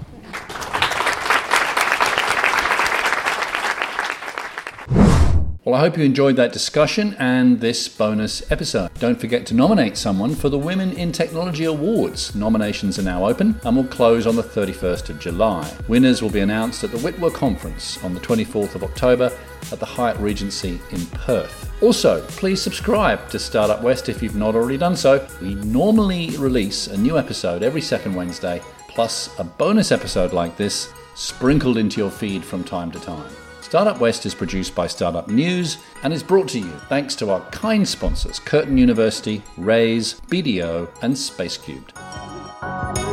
Well, 5.70 5.78
I 5.78 5.84
hope 5.84 5.96
you 5.96 6.02
enjoyed 6.02 6.34
that 6.34 6.52
discussion 6.52 7.14
and 7.20 7.60
this 7.60 7.88
bonus 7.88 8.42
episode. 8.50 8.92
Don't 8.98 9.20
forget 9.20 9.46
to 9.46 9.54
nominate 9.54 9.96
someone 9.96 10.34
for 10.34 10.48
the 10.48 10.58
Women 10.58 10.92
in 10.94 11.12
Technology 11.12 11.62
Awards. 11.62 12.34
Nominations 12.34 12.98
are 12.98 13.04
now 13.04 13.24
open 13.24 13.54
and 13.62 13.76
will 13.76 13.84
close 13.84 14.26
on 14.26 14.34
the 14.34 14.42
31st 14.42 15.10
of 15.10 15.20
July. 15.20 15.72
Winners 15.86 16.22
will 16.22 16.28
be 16.30 16.40
announced 16.40 16.82
at 16.82 16.90
the 16.90 16.96
WiTWA 16.98 17.32
Conference 17.32 18.02
on 18.02 18.14
the 18.14 18.20
24th 18.20 18.74
of 18.74 18.82
October 18.82 19.30
at 19.70 19.78
the 19.78 19.86
Hyatt 19.86 20.18
Regency 20.18 20.80
in 20.90 21.06
Perth. 21.06 21.70
Also, 21.80 22.20
please 22.30 22.60
subscribe 22.60 23.28
to 23.28 23.38
Startup 23.38 23.80
West 23.80 24.08
if 24.08 24.24
you've 24.24 24.34
not 24.34 24.56
already 24.56 24.76
done 24.76 24.96
so. 24.96 25.24
We 25.40 25.54
normally 25.54 26.30
release 26.30 26.88
a 26.88 26.98
new 26.98 27.16
episode 27.16 27.62
every 27.62 27.80
second 27.80 28.16
Wednesday, 28.16 28.60
plus 28.88 29.38
a 29.38 29.44
bonus 29.44 29.92
episode 29.92 30.32
like 30.32 30.56
this 30.56 30.92
sprinkled 31.14 31.78
into 31.78 32.00
your 32.00 32.10
feed 32.10 32.44
from 32.44 32.64
time 32.64 32.90
to 32.90 32.98
time. 32.98 33.30
Startup 33.60 34.00
West 34.00 34.26
is 34.26 34.34
produced 34.34 34.74
by 34.74 34.86
Startup 34.86 35.28
News 35.28 35.78
and 36.02 36.12
is 36.12 36.22
brought 36.22 36.48
to 36.48 36.58
you 36.58 36.70
thanks 36.88 37.14
to 37.16 37.30
our 37.30 37.40
kind 37.50 37.86
sponsors 37.86 38.38
Curtin 38.38 38.78
University, 38.78 39.42
Raise, 39.56 40.20
BDO, 40.28 40.88
and 41.02 41.14
Spacecubed. 41.14 43.09